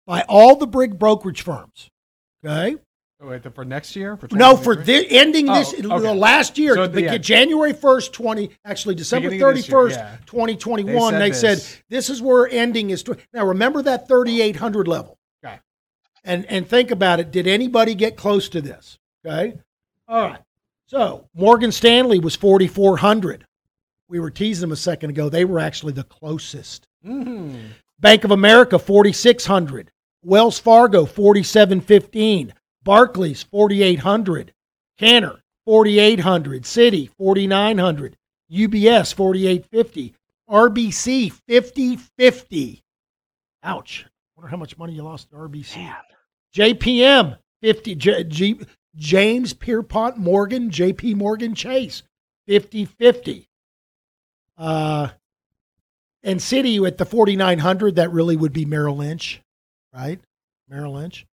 [0.07, 1.91] by all the big brokerage firms.
[2.45, 2.77] Okay.
[3.21, 4.17] Oh, wait, for next year?
[4.17, 6.07] For no, for oh, the, ending this oh, okay.
[6.07, 7.19] the last year, so the, yeah.
[7.19, 10.19] January first, twenty actually December thirty first, yeah.
[10.25, 11.19] twenty twenty one.
[11.19, 13.05] They, said, they said this is where ending is.
[13.33, 15.19] Now remember that thirty eight hundred level.
[15.45, 15.59] Okay.
[16.23, 17.33] And and think about it.
[17.33, 19.01] Did anybody get close to this?
[19.27, 19.59] Okay.
[20.07, 20.41] All right.
[20.87, 23.45] So Morgan Stanley was forty four hundred.
[24.09, 25.29] We were teasing them a second ago.
[25.29, 26.87] They were actually the closest.
[27.07, 27.59] Mm-hmm.
[28.01, 29.91] Bank of America forty six hundred.
[30.23, 32.55] Wells Fargo forty seven fifteen.
[32.89, 34.55] Barclays 4800,
[34.97, 38.17] Cantor 4800, Citi 4900,
[38.51, 40.15] UBS 4850,
[40.49, 42.83] RBC 5050.
[43.63, 44.07] Ouch.
[44.37, 45.77] Wonder how much money you lost at RBC.
[45.77, 45.97] Man.
[46.55, 48.61] JPM 50 J, G,
[48.97, 52.05] James Pierpont Morgan, JP Morgan Chase
[52.47, 53.48] 50 50.
[54.59, 55.09] Uh,
[56.25, 59.41] and Citi at the 4900, that really would be Merrill Lynch,
[59.95, 60.21] right?
[60.69, 61.27] Merrill Lynch.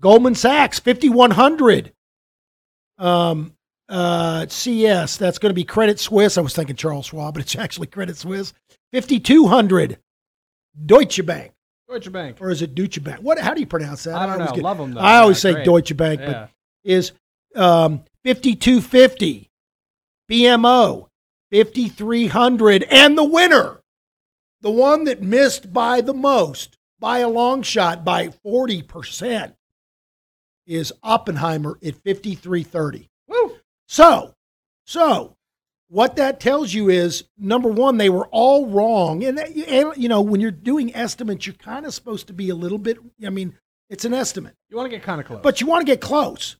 [0.00, 1.92] Goldman Sachs 5100.
[2.98, 3.54] Um,
[3.88, 6.38] uh, CS, that's going to be Credit Suisse.
[6.38, 8.52] I was thinking Charles Schwab, but it's actually Credit Suisse.
[8.92, 9.98] 5200.
[10.86, 11.52] Deutsche Bank.
[11.88, 12.36] Deutsche Bank.
[12.40, 13.20] Or is it Deutsche Bank?
[13.20, 13.38] What?
[13.38, 14.14] How do you pronounce that?
[14.14, 14.54] I don't always know.
[14.54, 15.00] get- Love them though.
[15.00, 15.64] I always Yeah, say great.
[15.64, 16.26] Deutsche Bank, Yeah.
[16.32, 16.50] but
[16.84, 17.12] is
[17.56, 19.50] um, 5250.
[20.30, 21.08] BMO
[21.50, 22.84] 5300.
[22.84, 23.80] And the winner,
[24.60, 29.54] the one that missed by the most, by a long shot, by 40%,
[30.66, 33.08] is Oppenheimer at 5330.
[33.28, 33.56] Woo!
[33.88, 34.34] So,
[34.84, 35.36] so
[35.88, 40.20] what that tells you is number one, they were all wrong, and, and you know
[40.20, 42.98] when you're doing estimates, you're kind of supposed to be a little bit.
[43.26, 43.54] I mean,
[43.88, 45.40] it's an estimate, You want to get kind of close.
[45.42, 46.54] but you want to get close.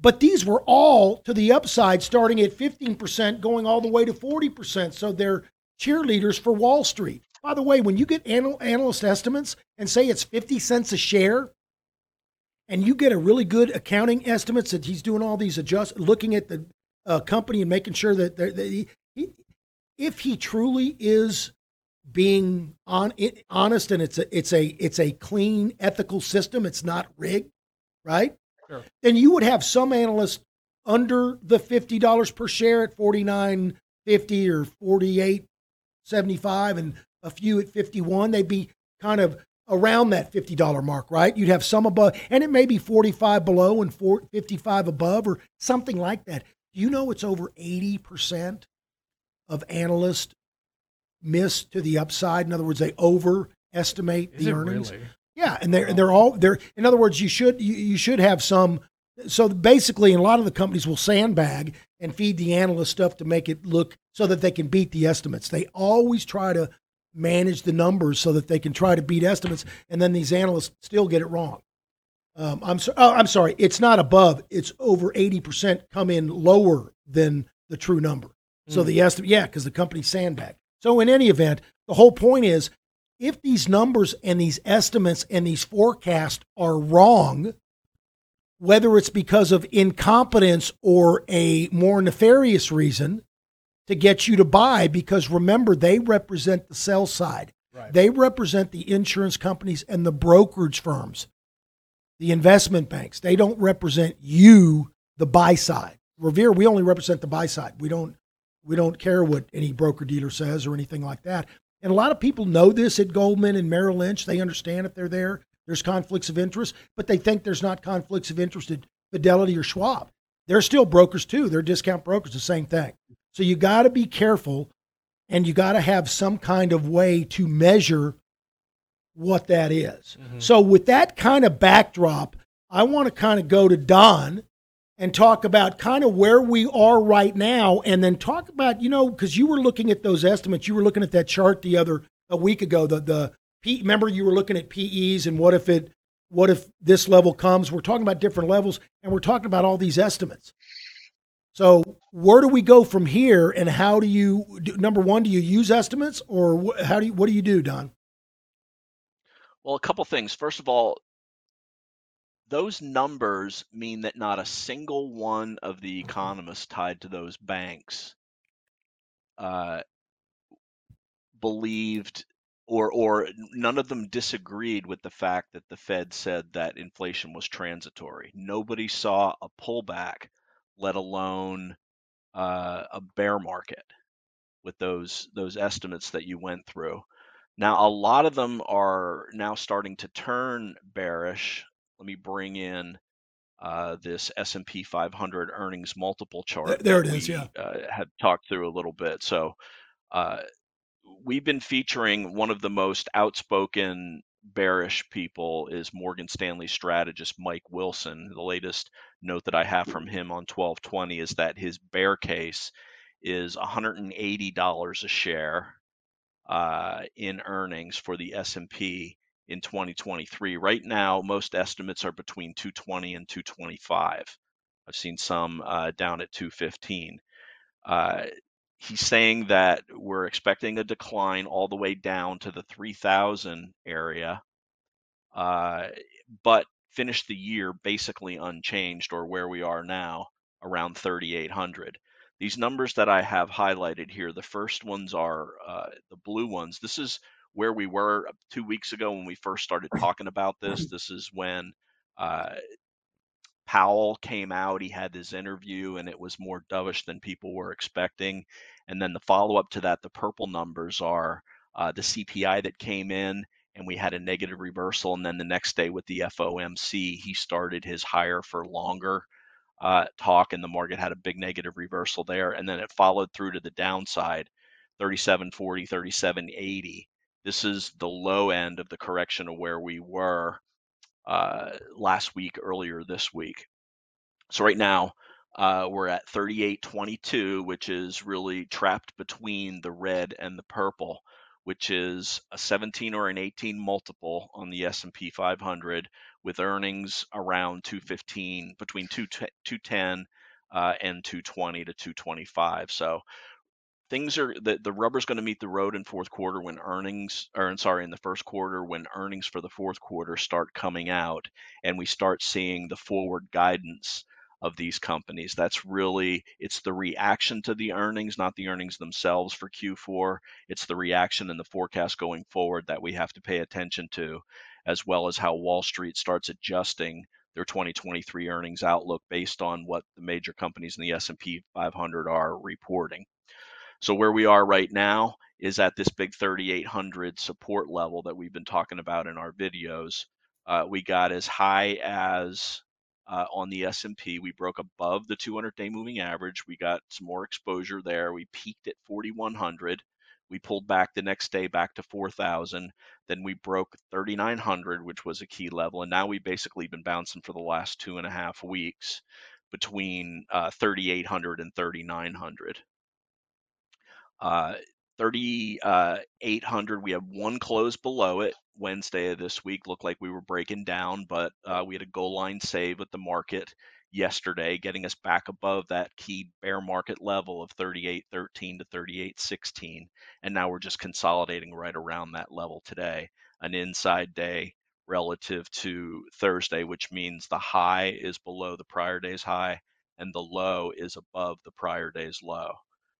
[0.00, 4.12] But these were all to the upside, starting at 15%, going all the way to
[4.12, 4.92] 40%.
[4.92, 5.44] So they're
[5.80, 7.22] cheerleaders for Wall Street.
[7.42, 10.96] By the way, when you get anal- analyst estimates and say it's 50 cents a
[10.96, 11.50] share,
[12.68, 16.34] and you get a really good accounting estimates that he's doing all these adjust, looking
[16.34, 16.64] at the
[17.06, 18.88] uh, company and making sure that, he,
[19.96, 21.52] if he truly is
[22.10, 23.12] being on,
[23.50, 27.50] honest and it's a it's a it's a clean ethical system, it's not rigged,
[28.04, 28.36] right?
[28.68, 28.82] Sure.
[29.02, 30.40] Then you would have some analysts
[30.84, 33.74] under the fifty dollars per share at forty nine
[34.06, 35.44] fifty or forty eight
[36.04, 38.30] seventy five, and a few at fifty one.
[38.30, 41.36] They'd be kind of around that fifty dollar mark, right?
[41.36, 45.38] You'd have some above, and it may be forty five below and 55 above, or
[45.58, 46.44] something like that.
[46.74, 48.66] Do you know it's over eighty percent
[49.48, 50.34] of analysts
[51.22, 52.46] miss to the upside?
[52.46, 54.90] In other words, they overestimate Is the earnings.
[54.90, 55.04] really?
[55.38, 56.58] Yeah, and they're they're all they're.
[56.76, 58.80] In other words, you should you, you should have some.
[59.28, 63.24] So basically, a lot of the companies will sandbag and feed the analyst stuff to
[63.24, 65.48] make it look so that they can beat the estimates.
[65.48, 66.68] They always try to
[67.14, 70.72] manage the numbers so that they can try to beat estimates, and then these analysts
[70.82, 71.62] still get it wrong.
[72.34, 73.54] Um, I'm so, oh, I'm sorry.
[73.58, 74.42] It's not above.
[74.50, 78.30] It's over eighty percent come in lower than the true number.
[78.70, 80.56] So the estimate, yeah, because the company sandbag.
[80.82, 82.70] So in any event, the whole point is,
[83.18, 87.54] if these numbers and these estimates and these forecasts are wrong,
[88.58, 93.22] whether it's because of incompetence or a more nefarious reason
[93.86, 97.52] to get you to buy, because remember, they represent the sell side.
[97.72, 97.92] Right.
[97.92, 101.28] They represent the insurance companies and the brokerage firms,
[102.18, 103.20] the investment banks.
[103.20, 105.98] They don't represent you, the buy side.
[106.18, 107.74] Revere, we only represent the buy side.
[107.78, 108.16] We don't
[108.64, 111.46] we don't care what any broker dealer says or anything like that.
[111.82, 114.26] And a lot of people know this at Goldman and Merrill Lynch.
[114.26, 118.30] They understand if they're there, there's conflicts of interest, but they think there's not conflicts
[118.30, 120.10] of interest at Fidelity or Schwab.
[120.46, 121.48] They're still brokers too.
[121.48, 122.94] They're discount brokers, the same thing.
[123.32, 124.70] So you got to be careful
[125.28, 128.14] and you got to have some kind of way to measure
[129.14, 130.16] what that is.
[130.20, 130.38] Mm-hmm.
[130.38, 132.36] So, with that kind of backdrop,
[132.70, 134.42] I want to kind of go to Don
[134.98, 138.88] and talk about kind of where we are right now and then talk about, you
[138.88, 141.76] know, because you were looking at those estimates, you were looking at that chart the
[141.76, 143.32] other a week ago, the the
[143.62, 145.92] P, remember you were looking at PEs and what if it
[146.30, 147.72] what if this level comes?
[147.72, 150.52] We're talking about different levels and we're talking about all these estimates.
[151.52, 151.82] So,
[152.12, 155.40] where do we go from here and how do you do, number 1 do you
[155.40, 157.92] use estimates or how do you what do you do, Don?
[159.64, 160.34] Well, a couple things.
[160.34, 161.00] First of all,
[162.48, 168.14] those numbers mean that not a single one of the economists tied to those banks
[169.38, 169.80] uh,
[171.40, 172.24] believed
[172.66, 177.32] or or none of them disagreed with the fact that the Fed said that inflation
[177.32, 178.30] was transitory.
[178.34, 180.28] Nobody saw a pullback,
[180.76, 181.76] let alone
[182.34, 183.84] uh, a bear market
[184.64, 187.02] with those those estimates that you went through.
[187.56, 191.64] Now, a lot of them are now starting to turn bearish.
[191.98, 192.98] Let me bring in
[193.60, 196.78] uh, this S&P 500 earnings multiple chart.
[196.80, 197.46] there it is, we, yeah.
[197.58, 199.22] Uh, had talked through a little bit.
[199.22, 199.54] So,
[200.12, 200.38] uh,
[201.24, 207.68] we've been featuring one of the most outspoken bearish people is Morgan Stanley strategist Mike
[207.70, 208.30] Wilson.
[208.34, 212.72] The latest note that I have from him on 1220 is that his bear case
[213.22, 215.74] is $180 a share
[216.48, 220.56] uh, in earnings for the S&P in 2023.
[220.56, 224.24] Right now, most estimates are between 220 and 225.
[224.86, 227.18] I've seen some uh, down at 215.
[227.84, 228.24] Uh,
[228.78, 234.42] he's saying that we're expecting a decline all the way down to the 3,000 area,
[235.34, 235.88] uh,
[236.42, 240.26] but finish the year basically unchanged or where we are now
[240.62, 241.98] around 3,800.
[242.40, 246.78] These numbers that I have highlighted here, the first ones are uh, the blue ones.
[246.80, 247.20] This is
[247.54, 250.86] where we were two weeks ago when we first started talking about this.
[250.88, 251.72] This is when
[252.16, 252.54] uh,
[253.66, 257.70] Powell came out, he had his interview, and it was more dovish than people were
[257.72, 258.44] expecting.
[258.88, 261.42] And then the follow up to that, the purple numbers are
[261.74, 263.44] uh, the CPI that came in,
[263.76, 265.14] and we had a negative reversal.
[265.14, 269.24] And then the next day with the FOMC, he started his higher for longer
[269.82, 272.52] uh, talk, and the market had a big negative reversal there.
[272.52, 274.48] And then it followed through to the downside
[274.98, 277.08] 3740, 3780.
[277.48, 280.60] This is the low end of the correction of where we were
[281.26, 283.68] uh, last week, earlier this week.
[284.50, 285.14] So right now,
[285.56, 291.20] uh, we're at 38.22, which is really trapped between the red and the purple,
[291.64, 296.06] which is a 17 or an 18 multiple on the S&P 500
[296.44, 300.26] with earnings around 215, between 210
[300.70, 302.90] uh, and 220 to 225.
[302.90, 303.22] So
[304.10, 307.50] things are the, the rubber's going to meet the road in fourth quarter when earnings
[307.54, 311.46] or sorry in the first quarter when earnings for the fourth quarter start coming out
[311.84, 314.24] and we start seeing the forward guidance
[314.62, 315.54] of these companies.
[315.54, 320.86] That's really it's the reaction to the earnings not the earnings themselves for Q4 it's
[320.86, 324.40] the reaction and the forecast going forward that we have to pay attention to
[324.86, 330.04] as well as how Wall Street starts adjusting their 2023 earnings outlook based on what
[330.16, 333.26] the major companies in the S&P 500 are reporting
[334.00, 338.52] so where we are right now is at this big 3800 support level that we've
[338.52, 340.24] been talking about in our videos.
[340.66, 342.80] Uh, we got as high as
[343.28, 346.66] uh, on the S&P, we broke above the 200-day moving average.
[346.66, 348.32] We got some more exposure there.
[348.32, 350.02] We peaked at 4100.
[350.50, 352.90] We pulled back the next day back to 4000.
[353.28, 357.42] Then we broke 3900, which was a key level, and now we've basically been bouncing
[357.42, 359.20] for the last two and a half weeks
[359.70, 362.78] between uh, 3800 and 3900.
[364.40, 364.74] Uh,
[365.18, 367.02] 3,800.
[367.02, 368.54] we have one close below it.
[368.78, 372.06] Wednesday of this week looked like we were breaking down, but uh, we had a
[372.06, 373.74] goal line save at the market
[374.12, 380.08] yesterday, getting us back above that key bear market level of 38.13 to 38.16.
[380.42, 383.30] And now we're just consolidating right around that level today.
[383.60, 384.74] An inside day
[385.08, 389.80] relative to Thursday, which means the high is below the prior day's high
[390.18, 392.72] and the low is above the prior day's low.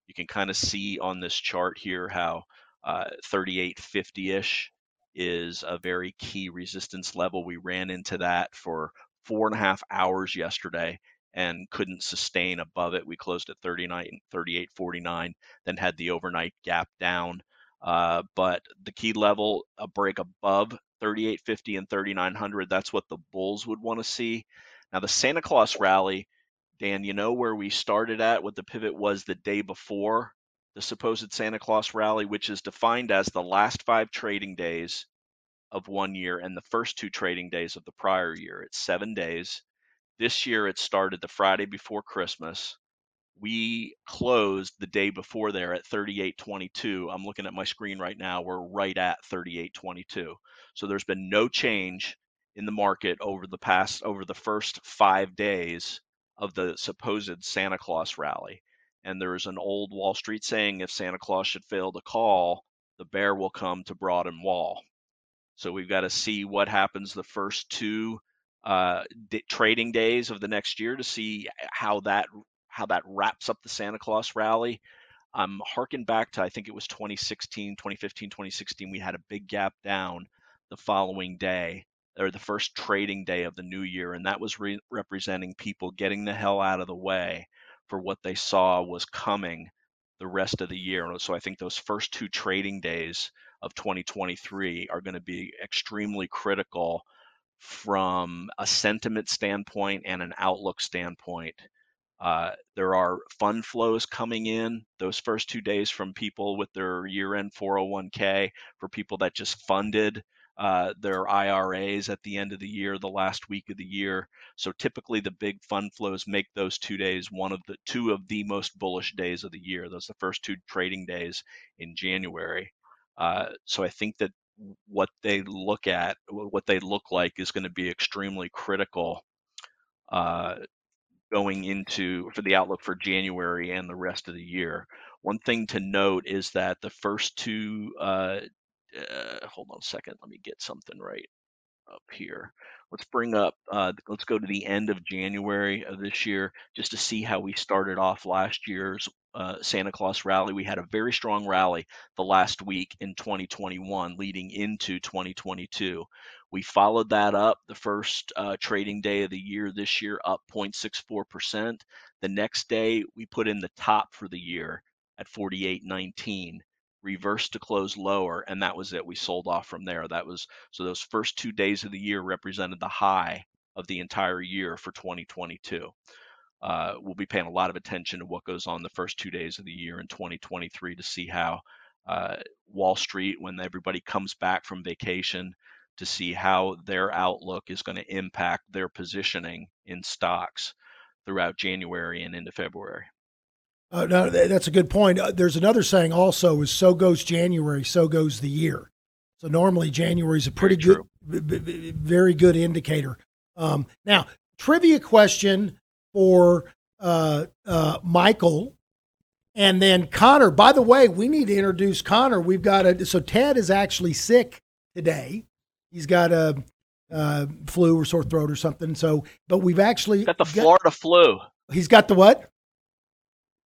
[0.09, 2.43] You can kind of see on this chart here how
[2.83, 4.73] uh, 3850-ish
[5.15, 7.45] is a very key resistance level.
[7.45, 8.91] We ran into that for
[9.25, 10.99] four and a half hours yesterday
[11.35, 13.07] and couldn't sustain above it.
[13.07, 15.33] We closed at 39, 38.49,
[15.67, 17.43] then had the overnight gap down.
[17.83, 23.67] Uh, but the key level, a break above 3850 and 3900, that's what the bulls
[23.67, 24.45] would want to see.
[24.93, 26.27] Now, the Santa Claus rally
[26.81, 30.33] Dan, you know where we started at, what the pivot was the day before
[30.77, 35.07] the supposed Santa Claus rally, which is defined as the last five trading days
[35.73, 38.63] of one year and the first two trading days of the prior year.
[38.63, 39.63] It's seven days.
[40.21, 42.77] This year it started the Friday before Christmas.
[43.41, 47.13] We closed the day before there at 38.22.
[47.13, 48.43] I'm looking at my screen right now.
[48.43, 50.35] We're right at 38.22.
[50.75, 52.17] So there's been no change
[52.55, 56.01] in the market over the past over the first 5 days
[56.39, 58.63] of the supposed Santa Claus rally.
[59.05, 62.65] And there's an old Wall Street saying if Santa Claus should fail to call,
[62.99, 64.83] the bear will come to Broad and Wall.
[65.57, 68.21] So we've got to see what happens the first two
[68.65, 72.27] uh, d- trading days of the next year to see how that
[72.69, 74.81] how that wraps up the Santa Claus rally.
[75.35, 78.91] I'm harking back to I think it was 2016, 2015, 2016.
[78.91, 80.27] We had a big gap down
[80.71, 81.87] the following day
[82.19, 85.91] or the first trading day of the new year, and that was re- representing people
[85.93, 87.47] getting the hell out of the way
[87.89, 89.71] for what they saw was coming
[90.19, 91.07] the rest of the year.
[91.19, 93.31] So I think those first two trading days
[93.63, 97.03] of 2023 are going to be extremely critical
[97.59, 101.55] from a sentiment standpoint and an outlook standpoint.
[102.21, 107.07] Uh, there are fund flows coming in those first two days from people with their
[107.07, 110.23] year end 401k, for people that just funded
[110.59, 114.29] uh, their IRAs at the end of the year, the last week of the year.
[114.57, 118.27] So typically, the big fund flows make those two days one of the two of
[118.27, 119.89] the most bullish days of the year.
[119.89, 121.45] Those are the first two trading days
[121.79, 122.73] in January.
[123.17, 124.33] Uh, so I think that
[124.89, 129.25] what they look at, what they look like, is going to be extremely critical
[130.11, 130.57] uh,
[131.31, 134.87] going into for the outlook for January and the rest of the year.
[135.23, 138.41] One thing to note is that the first two uh,
[138.99, 140.15] uh, hold on a second.
[140.23, 141.29] Let me get something right.
[141.93, 142.53] up here.
[142.91, 146.93] Let's bring up, uh, let's go to the end of January of this year just
[146.93, 150.53] to see how we started off last year's uh, Santa Claus rally.
[150.53, 156.05] We had a very strong rally the last week in 2021 leading into 2022.
[156.51, 160.41] We followed that up the first uh, trading day of the year this year, up
[160.51, 161.81] 0.64%.
[162.23, 164.83] The next day, we put in the top for the year
[165.19, 166.59] at 48.19
[167.03, 169.07] reversed to close lower, and that was it.
[169.07, 170.07] We sold off from there.
[170.09, 173.45] That was so those first two days of the year represented the high
[173.77, 175.91] of the entire year for 2022.
[176.61, 179.31] Uh, we'll be paying a lot of attention to what goes on the first two
[179.31, 181.61] days of the year in 2023 to see how
[182.07, 182.37] uh,
[182.73, 185.55] Wall Street, when everybody comes back from vacation,
[185.99, 190.75] to see how their outlook is going to impact their positioning in stocks
[191.27, 193.05] throughout January and into February.
[193.91, 195.19] Uh, no, that's a good point.
[195.19, 198.91] Uh, there's another saying also is so goes January, so goes the year.
[199.39, 201.07] So normally January is a pretty very good,
[201.47, 203.17] b- b- very good indicator.
[203.57, 204.27] Um, now,
[204.59, 205.79] trivia question
[206.13, 208.75] for uh, uh, Michael,
[209.55, 210.51] and then Connor.
[210.51, 212.41] By the way, we need to introduce Connor.
[212.41, 214.61] We've got a so Ted is actually sick
[214.95, 215.45] today.
[215.91, 216.63] He's got a
[217.11, 218.95] uh, flu or sore throat or something.
[218.95, 221.39] So, but we've actually got the Florida flu.
[221.73, 222.51] He's got the what?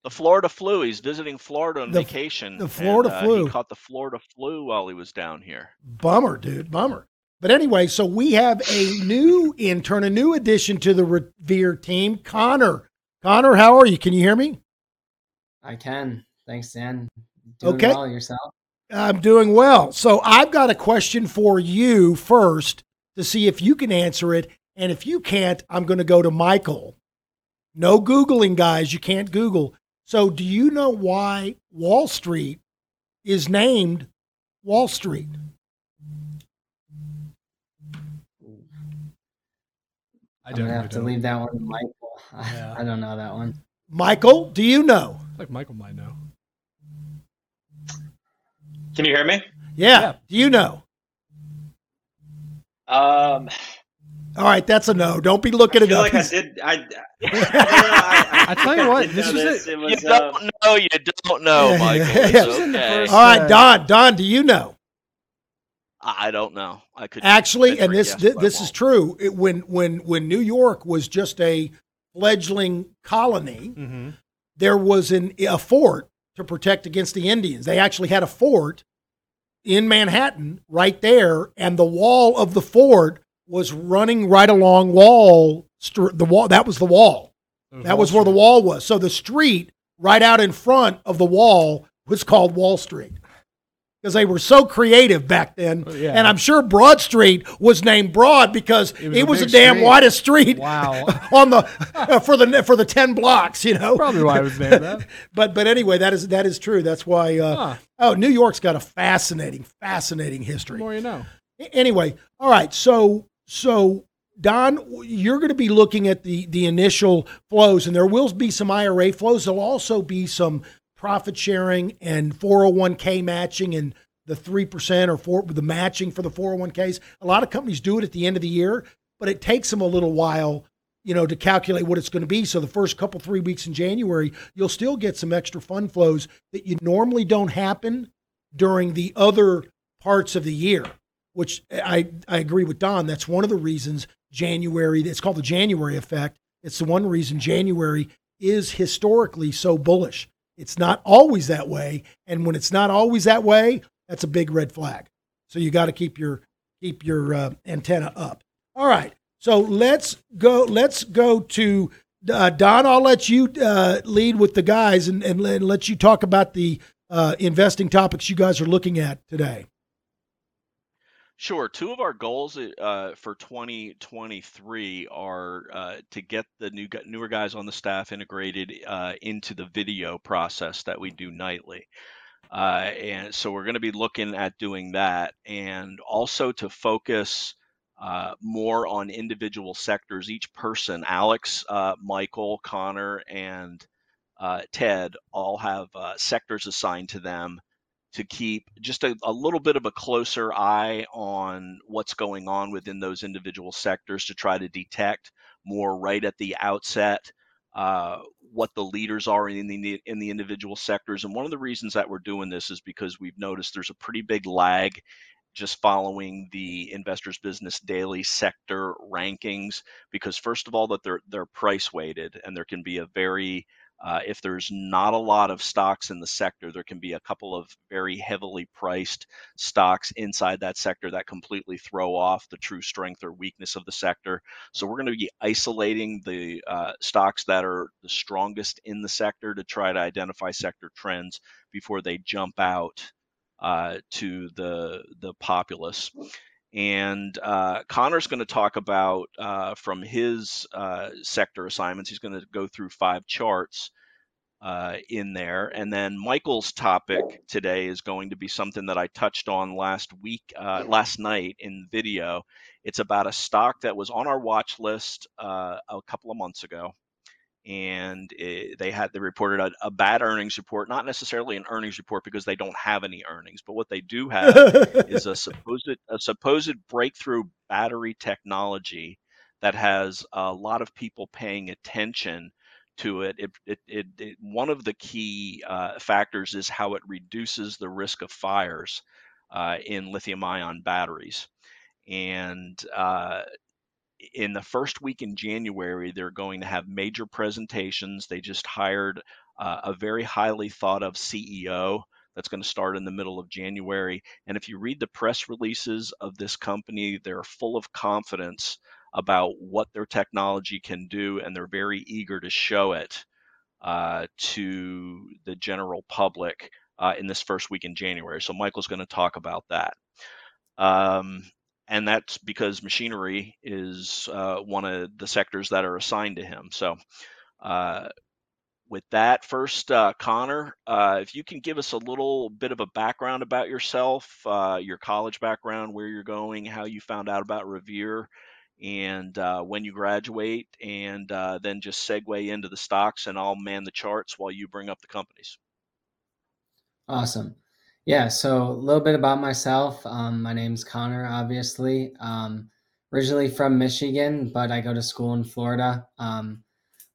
[0.04, 0.82] The Florida flu.
[0.82, 2.58] He's visiting Florida on The- vacation.
[2.58, 3.46] the Florida and, uh, flu.
[3.46, 5.70] He caught the Florida flu while he was down here.
[5.84, 6.72] Bummer, dude.
[6.72, 7.08] Bummer.
[7.40, 12.18] But anyway, so we have a new intern, a new addition to the Revere team,
[12.18, 12.90] Connor.
[13.24, 13.98] Connor, how are you?
[13.98, 14.62] Can you hear me?
[15.64, 16.26] I can.
[16.48, 17.08] Thanks, Dan.
[17.60, 17.88] Doing Okay.
[17.90, 18.40] well yourself.
[18.92, 19.92] I'm doing well.
[19.92, 22.84] So I've got a question for you first
[23.16, 24.50] to see if you can answer it.
[24.76, 26.96] And if you can't, I'm going to go to Michael.
[27.76, 28.92] No Googling, guys.
[28.94, 29.76] You can't Google.
[30.12, 32.60] So do you know why Wall Street
[33.24, 34.08] is named
[34.62, 35.30] Wall Street?
[40.43, 41.06] I don't gonna have to know.
[41.06, 41.95] leave that one to Michael.
[42.34, 42.76] I- Yeah.
[42.78, 43.54] I don't know that one.
[43.88, 45.17] Michael, do you know?
[45.38, 46.13] Like Michael might know.
[48.93, 49.41] Can you hear me?
[49.78, 50.02] Yeah.
[50.02, 50.15] Yeah.
[50.28, 50.84] Do you know?
[52.89, 53.47] Um,
[54.38, 55.20] All right, that's a no.
[55.20, 56.13] Don't be I looking it feel up.
[56.13, 56.60] like I did.
[56.63, 56.88] I,
[57.24, 60.76] I, I tell you what, did this know was It You was, don't uh, know.
[60.76, 61.78] You don't know, Yeah.
[61.78, 62.06] Michael.
[62.08, 63.12] This It's was in the okay.
[63.12, 63.88] All right, uh, Don.
[63.88, 64.78] Don, do you know?
[66.02, 66.82] I I don't know.
[66.96, 69.17] I could Actually, and this guess, thi- this is true.
[69.20, 71.72] It, when when when New York was just a
[72.13, 74.10] fledgling colony, Mm-hmm.
[74.58, 77.65] there was an, a fort to protect against the Indians.
[77.65, 78.84] They actually had a fort
[79.63, 83.20] in Manhattan right there, and the wall of the fort
[83.52, 86.18] was running right along Wall Street.
[86.18, 87.34] The wall that was the wall.
[87.72, 88.84] That was where the wall was.
[88.86, 93.14] So the street right out in front of the wall was called Wall Street
[94.02, 95.84] because they were so creative back then.
[95.88, 96.12] Oh, yeah.
[96.14, 99.62] And I'm sure Broad Street was named Broad because it It was, was the a
[99.62, 99.86] damn street.
[99.86, 101.06] widest street Wow.
[101.32, 103.96] on the uh, for the for the 10 blocks, you know.
[103.96, 105.08] Probably why it was named that.
[105.34, 106.82] But but anyway, that is that is true.
[106.84, 107.76] That's why uh, Huh.
[108.00, 110.80] oh, New York's got a fascinating fascinating The history.
[110.80, 111.26] more you know.
[111.74, 112.74] Anyway, all right.
[112.74, 114.06] So so
[114.40, 118.50] Don, you're going to be looking at the the initial flows, and there will be
[118.50, 119.44] some IRA flows.
[119.44, 120.62] There'll also be some
[120.96, 123.94] profit sharing and 401k matching and
[124.26, 127.02] the three percent or four the matching for the 401ks.
[127.20, 128.86] A lot of companies do it at the end of the year,
[129.20, 130.64] but it takes them a little while,
[131.04, 132.46] you know, to calculate what it's going to be.
[132.46, 136.30] So the first couple three weeks in January, you'll still get some extra fund flows
[136.54, 138.14] that you normally don't happen
[138.56, 139.66] during the other
[140.00, 140.86] parts of the year
[141.34, 143.08] which I, I agree with Don.
[143.08, 146.38] That's one of the reasons January, it's called the January effect.
[146.63, 150.30] It's the one reason January is historically so bullish.
[150.58, 152.04] It's not always that way.
[152.28, 155.08] And when it's not always that way, that's a big red flag.
[155.48, 156.41] So you got to keep your,
[156.82, 158.44] keep your uh, antenna up.
[158.76, 159.13] All right.
[159.39, 161.91] So let's go, let's go to
[162.32, 162.86] uh, Don.
[162.86, 166.54] I'll let you uh, lead with the guys and, and, let- let you talk about
[166.54, 169.65] the uh, investing topics you guys are looking at today.
[171.41, 171.67] Sure.
[171.67, 177.55] Two of our goals uh, for 2023 are uh, to get the new newer guys
[177.55, 181.88] on the staff integrated uh, into the video process that we do nightly.
[182.51, 187.55] Uh, and so we're going to be looking at doing that and also to focus
[187.99, 190.30] uh, more on individual sectors.
[190.30, 193.84] Each person, Alex, uh, Michael, Connor, and
[194.39, 197.59] uh, Ted, all have uh, sectors assigned to them
[198.14, 202.72] to keep just a, a little bit of a closer eye on what's going on
[202.72, 205.32] within those individual sectors to try to detect
[205.66, 207.32] more right at the outset
[207.74, 208.20] uh,
[208.53, 211.24] what the leaders are in the in the individual sectors.
[211.24, 213.95] And one of the reasons that we're doing this is because we've noticed there's a
[213.95, 215.01] pretty big lag
[215.53, 221.45] just following the Investors Business Daily sector rankings because first of all that they're they're
[221.45, 223.66] price weighted and there can be a very
[224.04, 227.20] uh, if there's not a lot of stocks in the sector, there can be a
[227.20, 229.28] couple of very heavily priced
[229.58, 233.91] stocks inside that sector that completely throw off the true strength or weakness of the
[233.91, 234.41] sector.
[234.74, 239.10] So we're going to be isolating the uh, stocks that are the strongest in the
[239.10, 241.39] sector to try to identify sector trends
[241.72, 243.12] before they jump out
[243.62, 246.10] uh, to the the populace.
[246.74, 252.09] And uh, Connor's going to talk about uh, from his uh, sector assignments.
[252.09, 253.91] He's going to go through five charts
[254.61, 255.67] uh, in there.
[255.67, 260.11] And then Michael's topic today is going to be something that I touched on last
[260.22, 262.43] week, uh, last night in video.
[262.84, 266.63] It's about a stock that was on our watch list uh, a couple of months
[266.63, 266.93] ago
[267.66, 271.99] and it, they had they reported a, a, bad earnings report not necessarily an earnings
[271.99, 274.55] report because they don't have any earnings but what they do have
[275.07, 279.20] is a supposed a supposed breakthrough battery technology
[279.62, 282.51] that has a lot of people paying attention
[282.97, 287.01] to it, it, it, it, it one of the key uh, factors is how it
[287.07, 289.01] reduces the risk of fires
[289.51, 291.47] uh, in lithium ion batteries.
[292.07, 293.41] And uh,
[294.34, 298.28] in the first week in January, they're going to have major presentations.
[298.28, 299.22] They just hired
[299.59, 302.03] uh, a very highly thought of CEO
[302.36, 304.24] that's going to start in the middle of January.
[304.47, 308.78] And if you read the press releases of this company, they're full of confidence
[309.13, 313.26] about what their technology can do, and they're very eager to show it
[313.82, 316.69] uh, to the general public
[316.99, 318.41] uh, in this first week in January.
[318.41, 319.93] So Michael's going to talk about that.
[320.78, 321.43] Um,
[321.92, 326.70] and that's because machinery is uh, one of the sectors that are assigned to him.
[326.72, 326.96] So,
[327.62, 328.08] uh,
[328.88, 332.80] with that, first, uh, Connor, uh, if you can give us a little bit of
[332.80, 337.42] a background about yourself, uh, your college background, where you're going, how you found out
[337.42, 338.30] about Revere,
[338.82, 341.28] and uh, when you graduate, and
[341.62, 345.02] then just segue into the stocks, and I'll man the charts while you bring up
[345.02, 345.58] the companies.
[347.10, 347.56] Awesome.
[348.06, 350.04] Yeah, so a little bit about myself.
[350.06, 352.14] Um, my name's Connor, obviously.
[352.20, 352.70] Um,
[353.14, 356.08] originally from Michigan, but I go to school in Florida.
[356.18, 356.64] Um,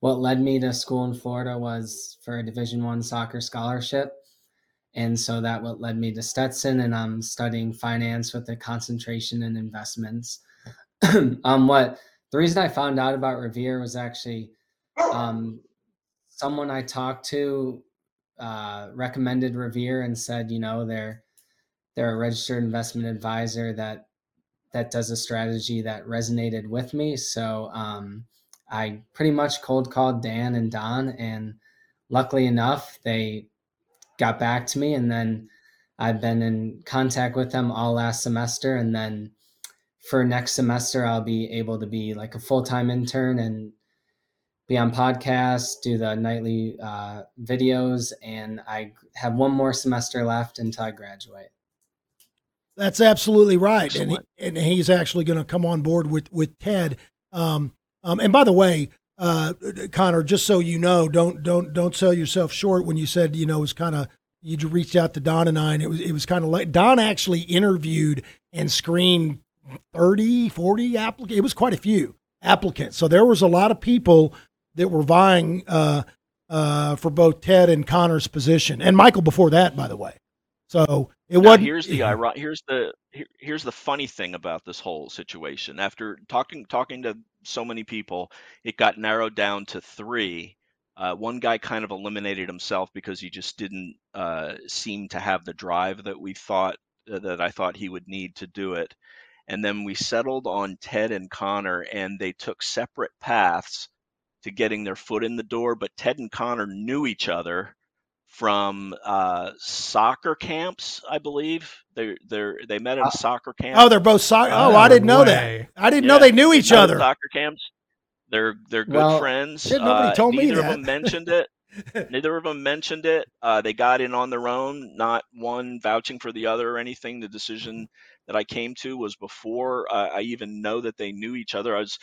[0.01, 4.13] what led me to school in Florida was for a Division One soccer scholarship,
[4.95, 9.43] and so that what led me to Stetson, and I'm studying finance with a concentration
[9.43, 10.41] in investments.
[11.45, 11.99] um, what
[12.31, 14.51] the reason I found out about Revere was actually
[15.13, 15.61] um,
[16.29, 17.83] someone I talked to
[18.39, 21.23] uh, recommended Revere and said, you know, they're
[21.95, 24.09] they're a registered investment advisor that
[24.73, 27.17] that does a strategy that resonated with me.
[27.17, 28.25] So um,
[28.71, 31.55] I pretty much cold called Dan and Don, and
[32.11, 33.47] luckily enough, they
[34.19, 35.49] got back to me, and then
[35.99, 39.31] I've been in contact with them all last semester, and then
[40.11, 43.73] for next semester, I'll be able to be like a full time intern and
[44.69, 50.59] be on podcasts, do the nightly uh, videos, and I have one more semester left
[50.59, 51.49] until I graduate.
[52.77, 56.59] That's absolutely right, and he, and he's actually going to come on board with with
[56.59, 56.99] Ted.
[57.33, 57.73] Um,
[58.05, 59.55] um, and by the way, uh,
[59.93, 63.47] Connor, just so you know, don't don't don't sell yourself short when you said you
[63.47, 64.09] know it was kind of
[64.43, 66.71] you reached out to Don and I, and it was it was kind of like
[66.71, 69.41] Don actually interviewed and screened
[69.95, 71.39] 30, 40 applicants.
[71.39, 74.35] It was quite a few applicants, so there was a lot of people
[74.77, 76.03] that were vying uh,
[76.49, 80.17] uh, for both Ted and Connor's position, and Michael before that, by the way.
[80.69, 81.59] So it was.
[81.61, 82.39] Here's the ironic.
[82.39, 85.81] Here's the here, here's the funny thing about this whole situation.
[85.81, 88.31] After talking talking to so many people,
[88.65, 90.57] it got narrowed down to three.
[90.97, 95.45] Uh, one guy kind of eliminated himself because he just didn't uh, seem to have
[95.45, 96.77] the drive that we thought
[97.13, 98.95] uh, that I thought he would need to do it.
[99.49, 103.89] And then we settled on Ted and Connor, and they took separate paths
[104.47, 105.75] to getting their foot in the door.
[105.75, 107.77] But Ted and Connor knew each other
[108.27, 111.75] from uh, soccer camps, I believe.
[111.95, 113.79] They they they met at a uh, soccer camp.
[113.79, 114.53] Oh, they're both soccer.
[114.55, 115.69] Oh, I didn't know that.
[115.77, 116.99] I didn't yeah, know they knew each other.
[116.99, 117.63] Soccer camps.
[118.31, 119.63] They're they're good well, friends.
[119.63, 121.49] Shit, nobody uh, told me Neither of them mentioned it.
[122.11, 123.29] neither of them mentioned it.
[123.43, 127.21] Uh, they got in on their own, not one vouching for the other or anything.
[127.21, 127.89] The decision
[128.27, 131.77] that I came to was before uh, I even know that they knew each other.
[131.77, 131.99] I was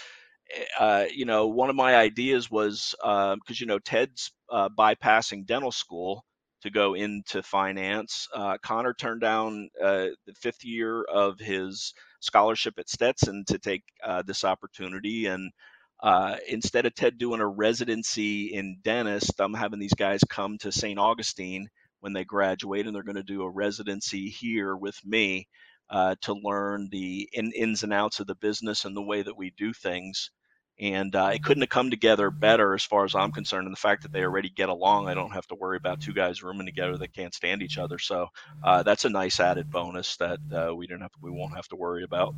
[0.80, 5.46] uh, you know, one of my ideas was because um, you know Ted's uh, bypassing
[5.46, 6.26] dental school
[6.64, 8.28] to go into finance.
[8.34, 13.84] Uh, Connor turned down uh, the fifth year of his scholarship at Stetson to take
[14.04, 15.52] uh, this opportunity, and
[16.04, 20.72] uh, instead of Ted doing a residency in dentist, I'm having these guys come to
[20.72, 21.00] St.
[21.00, 21.70] Augustine
[22.02, 25.48] when they graduate, and they're going to do a residency here with me
[25.90, 29.38] uh, to learn the in, ins and outs of the business and the way that
[29.38, 30.32] we do things.
[30.84, 33.68] And uh, it couldn't have come together better, as far as I'm concerned.
[33.68, 36.12] And the fact that they already get along, I don't have to worry about two
[36.12, 37.98] guys rooming together that can't stand each other.
[37.98, 38.28] So
[38.62, 41.70] uh, that's a nice added bonus that uh, we don't have, to, we won't have
[41.70, 42.36] to worry about.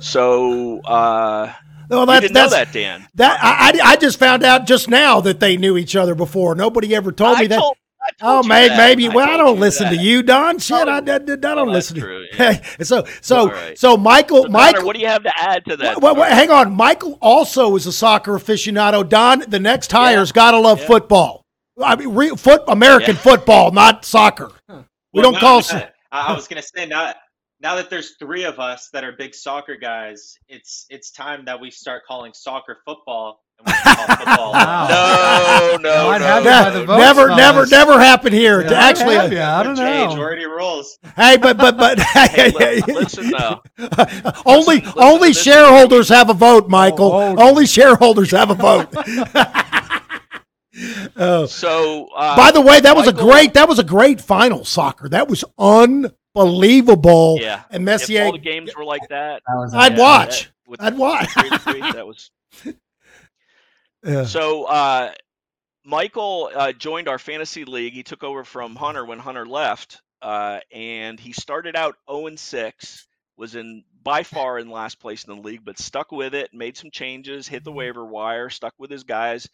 [0.00, 1.50] So uh,
[1.90, 3.08] you that's didn't know that, Dan.
[3.14, 6.54] that I, I I just found out just now that they knew each other before.
[6.54, 7.58] Nobody ever told I me that.
[7.58, 7.76] told-
[8.22, 8.76] Oh, told you maybe, that.
[8.78, 9.08] maybe.
[9.08, 9.96] Well, I told don't listen that.
[9.96, 10.58] to you, Don.
[10.58, 11.98] Shit, oh, I, I, I don't oh, that's listen.
[12.00, 12.62] true, to yeah.
[12.82, 13.78] so, so, All right.
[13.78, 14.74] so Michael, So, Michael.
[14.74, 16.00] Connor, what do you have to add to that?
[16.00, 16.74] Wait, wait, hang on.
[16.74, 19.06] Michael also is a soccer aficionado.
[19.08, 20.86] Don, the next hire's got to love Yeah.
[20.86, 21.42] football.
[21.82, 23.20] I mean, re, foot American Yeah.
[23.20, 24.50] football, not soccer.
[24.68, 24.76] We
[25.12, 25.60] Well, don't call.
[25.62, 27.14] that- I, I was gonna say now.
[27.60, 31.58] Now that there's three of us that are big soccer guys, it's it's time that
[31.60, 34.52] we start calling soccer football and we can call football.
[34.56, 34.88] Wow.
[34.88, 36.44] No, no, I'd no, have
[36.74, 36.86] no, no.
[36.86, 38.62] votes, never, never, never happened here.
[38.62, 39.58] Yeah, to actually, have ya.
[39.58, 40.08] I don't Jay, know.
[40.10, 40.98] Majority rules.
[41.14, 43.60] hey, but but but Hey, li- listen though.
[44.46, 45.42] only listen only to this.
[45.42, 47.12] shareholders have a vote, Michael.
[47.12, 48.88] Oh, only shareholders have a vote.
[51.16, 51.46] Oh.
[51.46, 55.08] So, uh, By the way, that was a great that was a great final soccer.
[55.08, 57.38] That was unbelievable.
[57.40, 57.62] yeah.
[57.70, 60.50] And If all the games were like that, That I'd yeah, watch.
[60.68, 61.30] that- I'd watch.
[61.32, 62.30] three to three, that was
[64.06, 64.24] Yeah.
[64.24, 65.12] So uh,
[65.84, 67.92] Michael uh, joined our fantasy league.
[67.92, 72.38] He took over from Hunter when Hunter left, uh, and he started out 0 and
[72.38, 73.06] 6.
[73.38, 76.54] Was in by far in last place in the league, but stuck with it.
[76.54, 79.46] Made some changes, hit the waiver wire, stuck with his guys,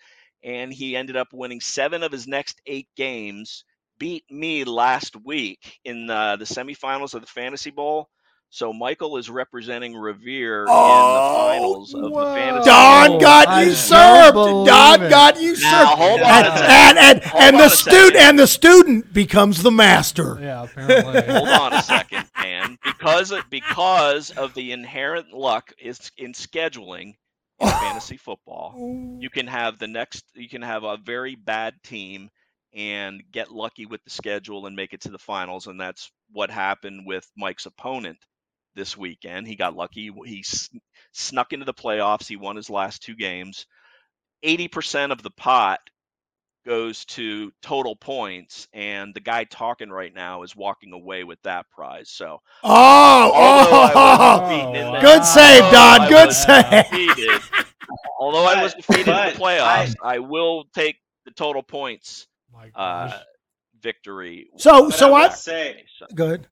[0.44, 3.64] and he ended up winning seven of his next eight games.
[3.98, 8.09] Beat me last week in uh, the semifinals of the Fantasy Bowl.
[8.55, 12.68] So Michael is representing Revere Oh, in the oh, finals of the fantasy.
[12.68, 14.34] Don got I you don't served.
[14.34, 15.09] believe Don it.
[15.09, 15.72] got you served.
[15.72, 16.70] Now, hold on and, a second.
[16.70, 20.36] and and, Hold and on the student and the student becomes the master.
[20.38, 21.22] Yeah, apparently.
[21.32, 22.76] Hold on a second, man.
[22.84, 27.14] Because of, because of the inherent luck is in scheduling
[27.59, 28.74] in fantasy football,
[29.18, 32.28] you can have the next you can have a very bad team
[32.74, 36.50] and get lucky with the schedule and make it to the finals and that's what
[36.50, 38.18] happened with Mike's opponent
[38.75, 39.47] this weekend.
[39.47, 40.11] He got lucky.
[40.25, 40.81] He sn-
[41.12, 42.27] snuck into the playoffs.
[42.27, 43.66] He won his last two games.
[44.45, 45.81] 80% of the pot
[46.64, 51.68] goes to total points and the guy talking right now is walking away with that
[51.70, 52.09] prize.
[52.09, 56.09] So Oh, Although oh, Oh, the- good save, Don.
[56.09, 56.91] Good save.
[56.91, 57.41] defeated,
[58.20, 62.70] although I was But- defeated in the playoffs, I, will take the total points My
[62.77, 63.18] uh,
[63.81, 64.49] victory.
[64.57, 66.47] So- But so I I- must say, Good.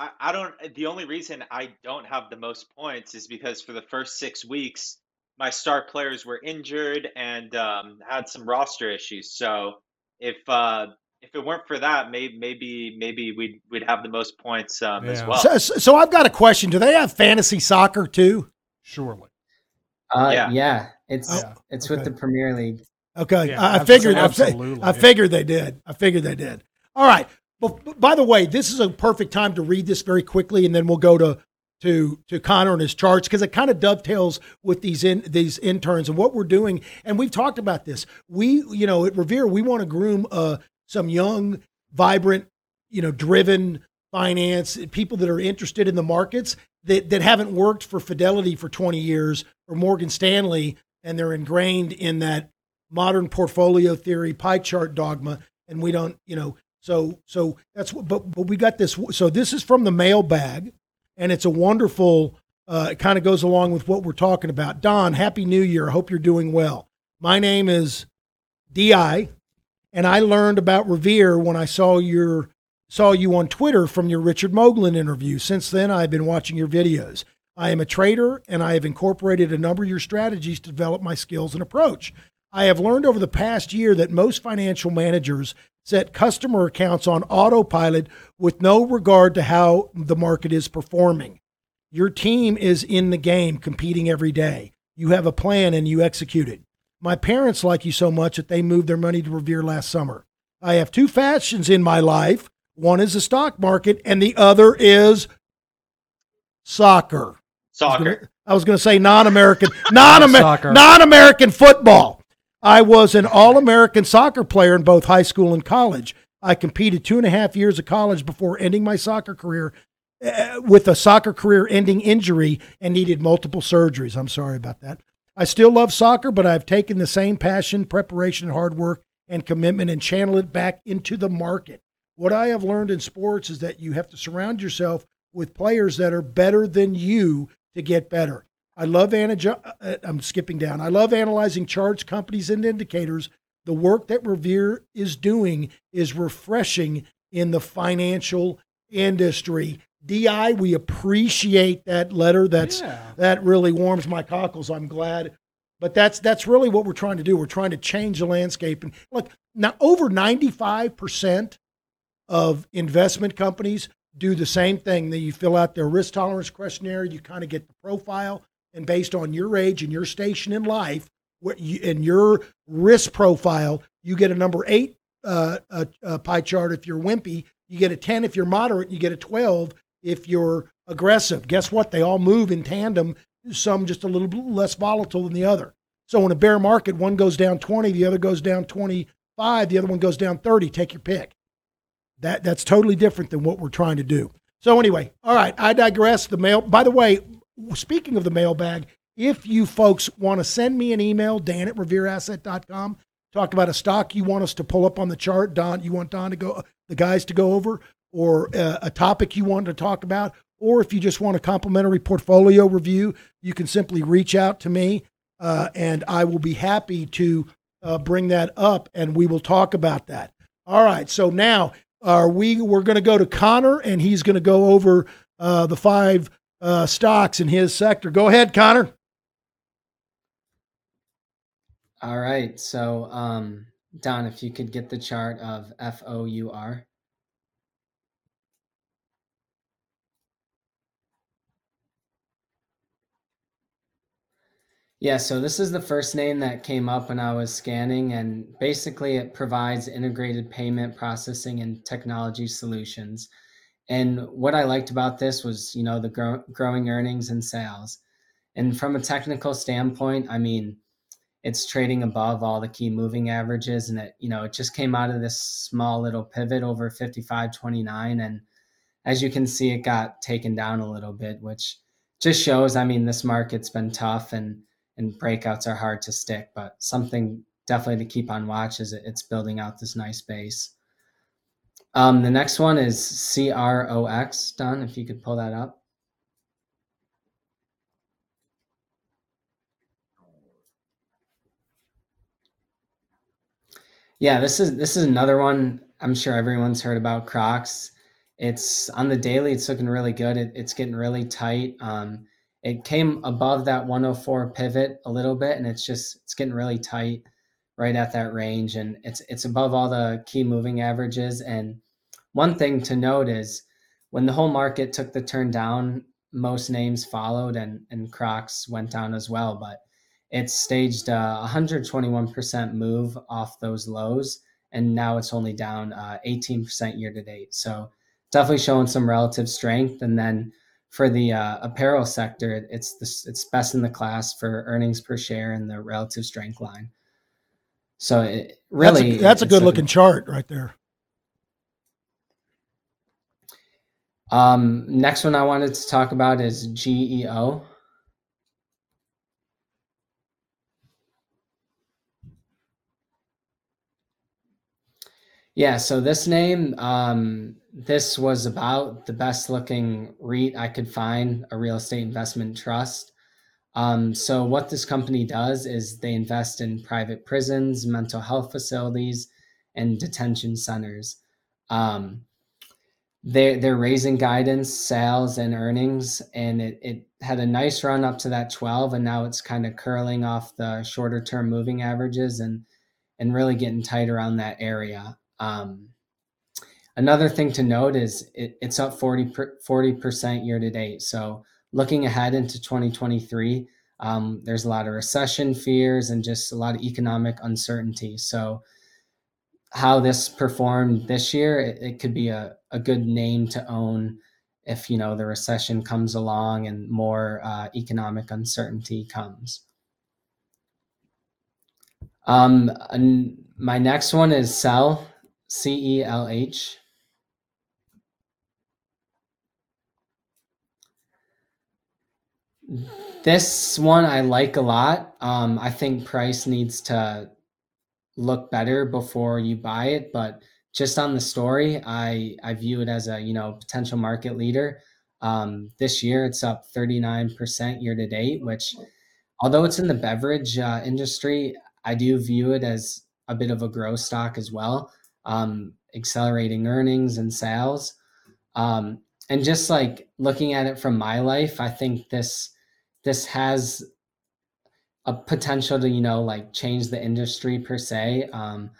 [0.00, 0.54] I, I don't.
[0.74, 4.44] The only reason I don't have the most points is because for the first six
[4.44, 4.96] weeks,
[5.38, 9.36] my star players were injured and um, had some roster issues.
[9.36, 9.74] So
[10.18, 10.86] if uh,
[11.20, 15.06] if it weren't for that, maybe maybe maybe we'd we'd have the most points um,
[15.06, 15.38] as well.
[15.38, 16.70] So, so I've got a question.
[16.70, 18.50] Do they have fantasy soccer too?
[18.80, 19.28] Surely.
[20.10, 20.50] Uh, Yeah.
[20.50, 20.86] yeah.
[21.10, 21.96] it's Oh, it's okay.
[21.96, 22.80] with the Premier League.
[23.18, 24.16] Okay, Yeah, I, I figured.
[24.16, 25.82] Absolutely, I figured they did.
[25.84, 26.64] I figured they did.
[26.96, 27.28] All right.
[27.60, 30.74] But by the way, this is a perfect time to read this very quickly, and
[30.74, 31.38] then we'll go to
[31.82, 35.58] to to Connor and his charts because it kind of dovetails with these in these
[35.58, 36.80] interns and what we're doing.
[37.04, 38.06] And we've talked about this.
[38.28, 42.46] We, you know, at Revere, we want to groom uh, some young, vibrant,
[42.90, 43.80] you know, driven
[44.12, 48.68] finance people that are interested in the markets that that haven't worked for Fidelity for
[48.68, 52.50] 20 years or Morgan Stanley, and they're ingrained in that
[52.90, 55.38] modern portfolio theory pie chart dogma
[55.68, 59.30] and we don't you know so so that's what but, but we got this so
[59.30, 60.72] this is from the mailbag
[61.16, 64.80] and it's a wonderful uh, it kind of goes along with what we're talking about.
[64.80, 65.88] Don happy new year.
[65.88, 66.88] I hope you're doing well.
[67.20, 68.06] My name is
[68.72, 69.28] di
[69.92, 72.48] and i learned about revere when i saw your
[72.88, 75.38] saw you on twitter from your richard moglen interview.
[75.38, 77.24] Since then i've been watching your videos.
[77.56, 81.02] I am a trader and i have incorporated a number of your strategies to develop
[81.02, 82.14] my skills and approach.
[82.52, 85.54] I have learned over the past year that most financial managers
[85.90, 88.06] set customer accounts on autopilot
[88.38, 91.40] with no regard to how the market is performing.
[91.90, 94.70] Your team is in the game competing every day.
[94.94, 96.60] You have a plan and you execute it.
[97.00, 100.26] My parents like you so much that they moved their money to Revere last summer.
[100.62, 102.48] I have two fashions in my life.
[102.76, 105.26] One is the stock market and the other is
[106.62, 107.40] soccer.
[107.72, 108.30] Soccer.
[108.46, 110.72] I was going to say non-American, non Soccer.
[110.72, 112.19] non-American football.
[112.62, 116.14] I was an All-American soccer player in both high school and college.
[116.42, 119.72] I competed two and a half years of college before ending my soccer career
[120.22, 124.14] uh, with a soccer career-ending injury and needed multiple surgeries.
[124.14, 125.00] I'm sorry about that.
[125.34, 129.88] I still love soccer, but I've taken the same passion, preparation, hard work, and commitment
[129.88, 131.80] and channel it back into the market.
[132.20, 135.96] what I have learned in sports is that you have to surround yourself with players
[135.96, 138.44] that are better than you to get better.
[138.76, 139.36] I love ana-
[139.80, 140.80] uh, I'm skipping down.
[140.80, 143.28] I love analyzing charts, companies, and indicators.
[143.66, 148.58] The work that Revere is doing is refreshing in the financial
[148.90, 149.78] industry.
[150.04, 152.48] Di, we appreciate that letter.
[152.48, 153.12] That's Yeah.
[153.16, 154.70] that really warms my cockles.
[154.70, 155.36] I'm glad,
[155.78, 157.36] but that's that's really what we're trying to do.
[157.36, 158.82] We're trying to change the landscape.
[158.82, 161.58] And look, now over 95 percent
[162.30, 165.10] of investment companies do the same thing.
[165.10, 167.04] That you fill out their risk tolerance questionnaire.
[167.04, 168.42] You kind of get the profile
[168.74, 171.08] and based on your age and your station in life
[171.40, 176.40] what you, and your risk profile, you get a number eight uh, uh, uh, pie
[176.40, 177.44] chart if you're wimpy.
[177.68, 178.90] You get a 10 if you're moderate.
[178.90, 181.46] You get a 12 if you're aggressive.
[181.46, 181.90] Guess what?
[181.90, 183.16] They all move in tandem,
[183.50, 185.74] some just a little less volatile than the other.
[186.06, 189.78] So in a bear market, one goes down 20, the other goes down 25, the
[189.78, 190.68] other one goes down 30.
[190.70, 191.32] Take your pick.
[192.18, 194.30] That, that's totally different than what we're trying to do.
[194.58, 196.26] So anyway, all right, I digress.
[196.26, 196.60] The mail.
[196.60, 197.20] By the way,
[197.74, 198.86] speaking of the mailbag,
[199.16, 202.96] if you folks want to send me an email, Dan at revereasset.com,
[203.32, 205.92] talk about a stock you want us to pull up on the chart, Don, you
[205.92, 207.80] want Don to go, the guys to go over,
[208.12, 211.40] or uh, a topic you want to talk about, or if you just want a
[211.40, 215.02] complimentary portfolio review, you can simply reach out to me,
[215.38, 217.46] uh, and I will be happy to
[217.82, 220.32] uh, bring that up, and we will talk about that.
[220.66, 222.60] All right, so now are we?
[222.60, 225.06] We're going to go to Connor, and he's going to go over
[225.38, 226.30] uh, the five
[226.60, 228.10] uh, stocks in his sector.
[228.10, 228.94] Go ahead, Connor.
[232.02, 232.58] All right.
[232.58, 233.66] So, um,
[234.00, 236.86] Don, if you could get the chart of F O U R.
[245.02, 248.44] Yeah, so this is the first name that came up when I was scanning, and
[248.60, 253.30] basically it provides integrated payment processing and technology solutions.
[253.90, 257.98] And what I liked about this was, you know, the grow- growing earnings and sales.
[258.54, 260.76] And from a technical standpoint, I mean,
[261.42, 264.94] it's trading above all the key moving averages, and it, you know, it just came
[264.94, 268.42] out of this small little pivot over 55.29, and
[269.04, 271.78] as you can see, it got taken down a little bit, which
[272.20, 272.76] just shows.
[272.76, 274.62] I mean, this market's been tough, and
[274.98, 279.22] and breakouts are hard to stick, but something definitely to keep on watch as it's
[279.22, 280.74] building out this nice base.
[281.94, 282.98] Um, the next one is
[283.34, 285.82] CROX, Don, if you could pull that up.
[294.20, 295.80] Yeah, this is this is another one.
[296.00, 297.92] I'm sure everyone's heard about Crocs.
[298.38, 299.52] It's on the daily.
[299.52, 300.36] It's looking really good.
[300.36, 301.74] It, it's getting really tight.
[301.80, 302.26] Um,
[302.62, 306.78] it came above that 104 pivot a little bit and it's just it's getting really
[306.78, 307.22] tight
[307.80, 311.80] right at that range and it's it's above all the key moving averages and
[312.34, 313.62] one thing to note is
[314.10, 318.90] when the whole market took the turn down most names followed and and crocs went
[318.90, 319.78] down as well but
[320.30, 327.00] it staged a 121% move off those lows and now it's only down uh, 18%
[327.00, 327.90] year to date so
[328.30, 330.52] definitely showing some relative strength and then
[330.90, 335.16] for the uh, apparel sector, it's the, it's best in the class for earnings per
[335.16, 336.90] share and the relative strength line.
[338.00, 340.74] So it really, that's a, that's a good looking chart right there.
[344.30, 347.62] Um, next one I wanted to talk about is GEO.
[355.54, 361.44] Yeah, so this name, um, this was about the best looking REIT I could find,
[361.50, 363.12] a real estate investment trust.
[363.74, 369.28] Um, so, what this company does is they invest in private prisons, mental health facilities,
[369.74, 371.16] and detention centers.
[371.68, 372.22] Um,
[373.22, 378.18] they're, they're raising guidance, sales, and earnings, and it, it had a nice run up
[378.18, 382.40] to that 12, and now it's kind of curling off the shorter term moving averages
[382.40, 382.64] and,
[383.18, 385.18] and really getting tight around that area.
[385.38, 385.90] Um,
[386.96, 391.02] another thing to note is it, it's up 40 percent year to date.
[391.02, 393.68] So looking ahead into 2023,
[394.00, 398.16] um, there's a lot of recession fears and just a lot of economic uncertainty.
[398.16, 398.62] So
[399.72, 404.18] how this performed this year, it, it could be a, a good name to own
[404.64, 409.62] if you know the recession comes along and more uh, economic uncertainty comes.
[412.26, 412.70] Um,
[413.56, 415.06] my next one is Cell.
[415.48, 416.78] C E L H.
[423.22, 425.14] This one I like a lot.
[425.20, 427.30] Um, I think price needs to
[428.16, 430.42] look better before you buy it, but
[430.72, 434.80] just on the story, I I view it as a you know potential market leader.
[435.22, 438.74] Um, this year, it's up 39% year to date, which,
[439.40, 441.54] although it's in the beverage uh, industry,
[441.84, 444.90] I do view it as a bit of a growth stock as well,
[445.26, 447.94] um, accelerating earnings and sales.
[448.54, 452.50] Um, and just like looking at it from my life, I think this
[453.04, 453.82] this has
[455.06, 458.28] a potential to you know like change the industry per se.
[458.32, 458.70] Um,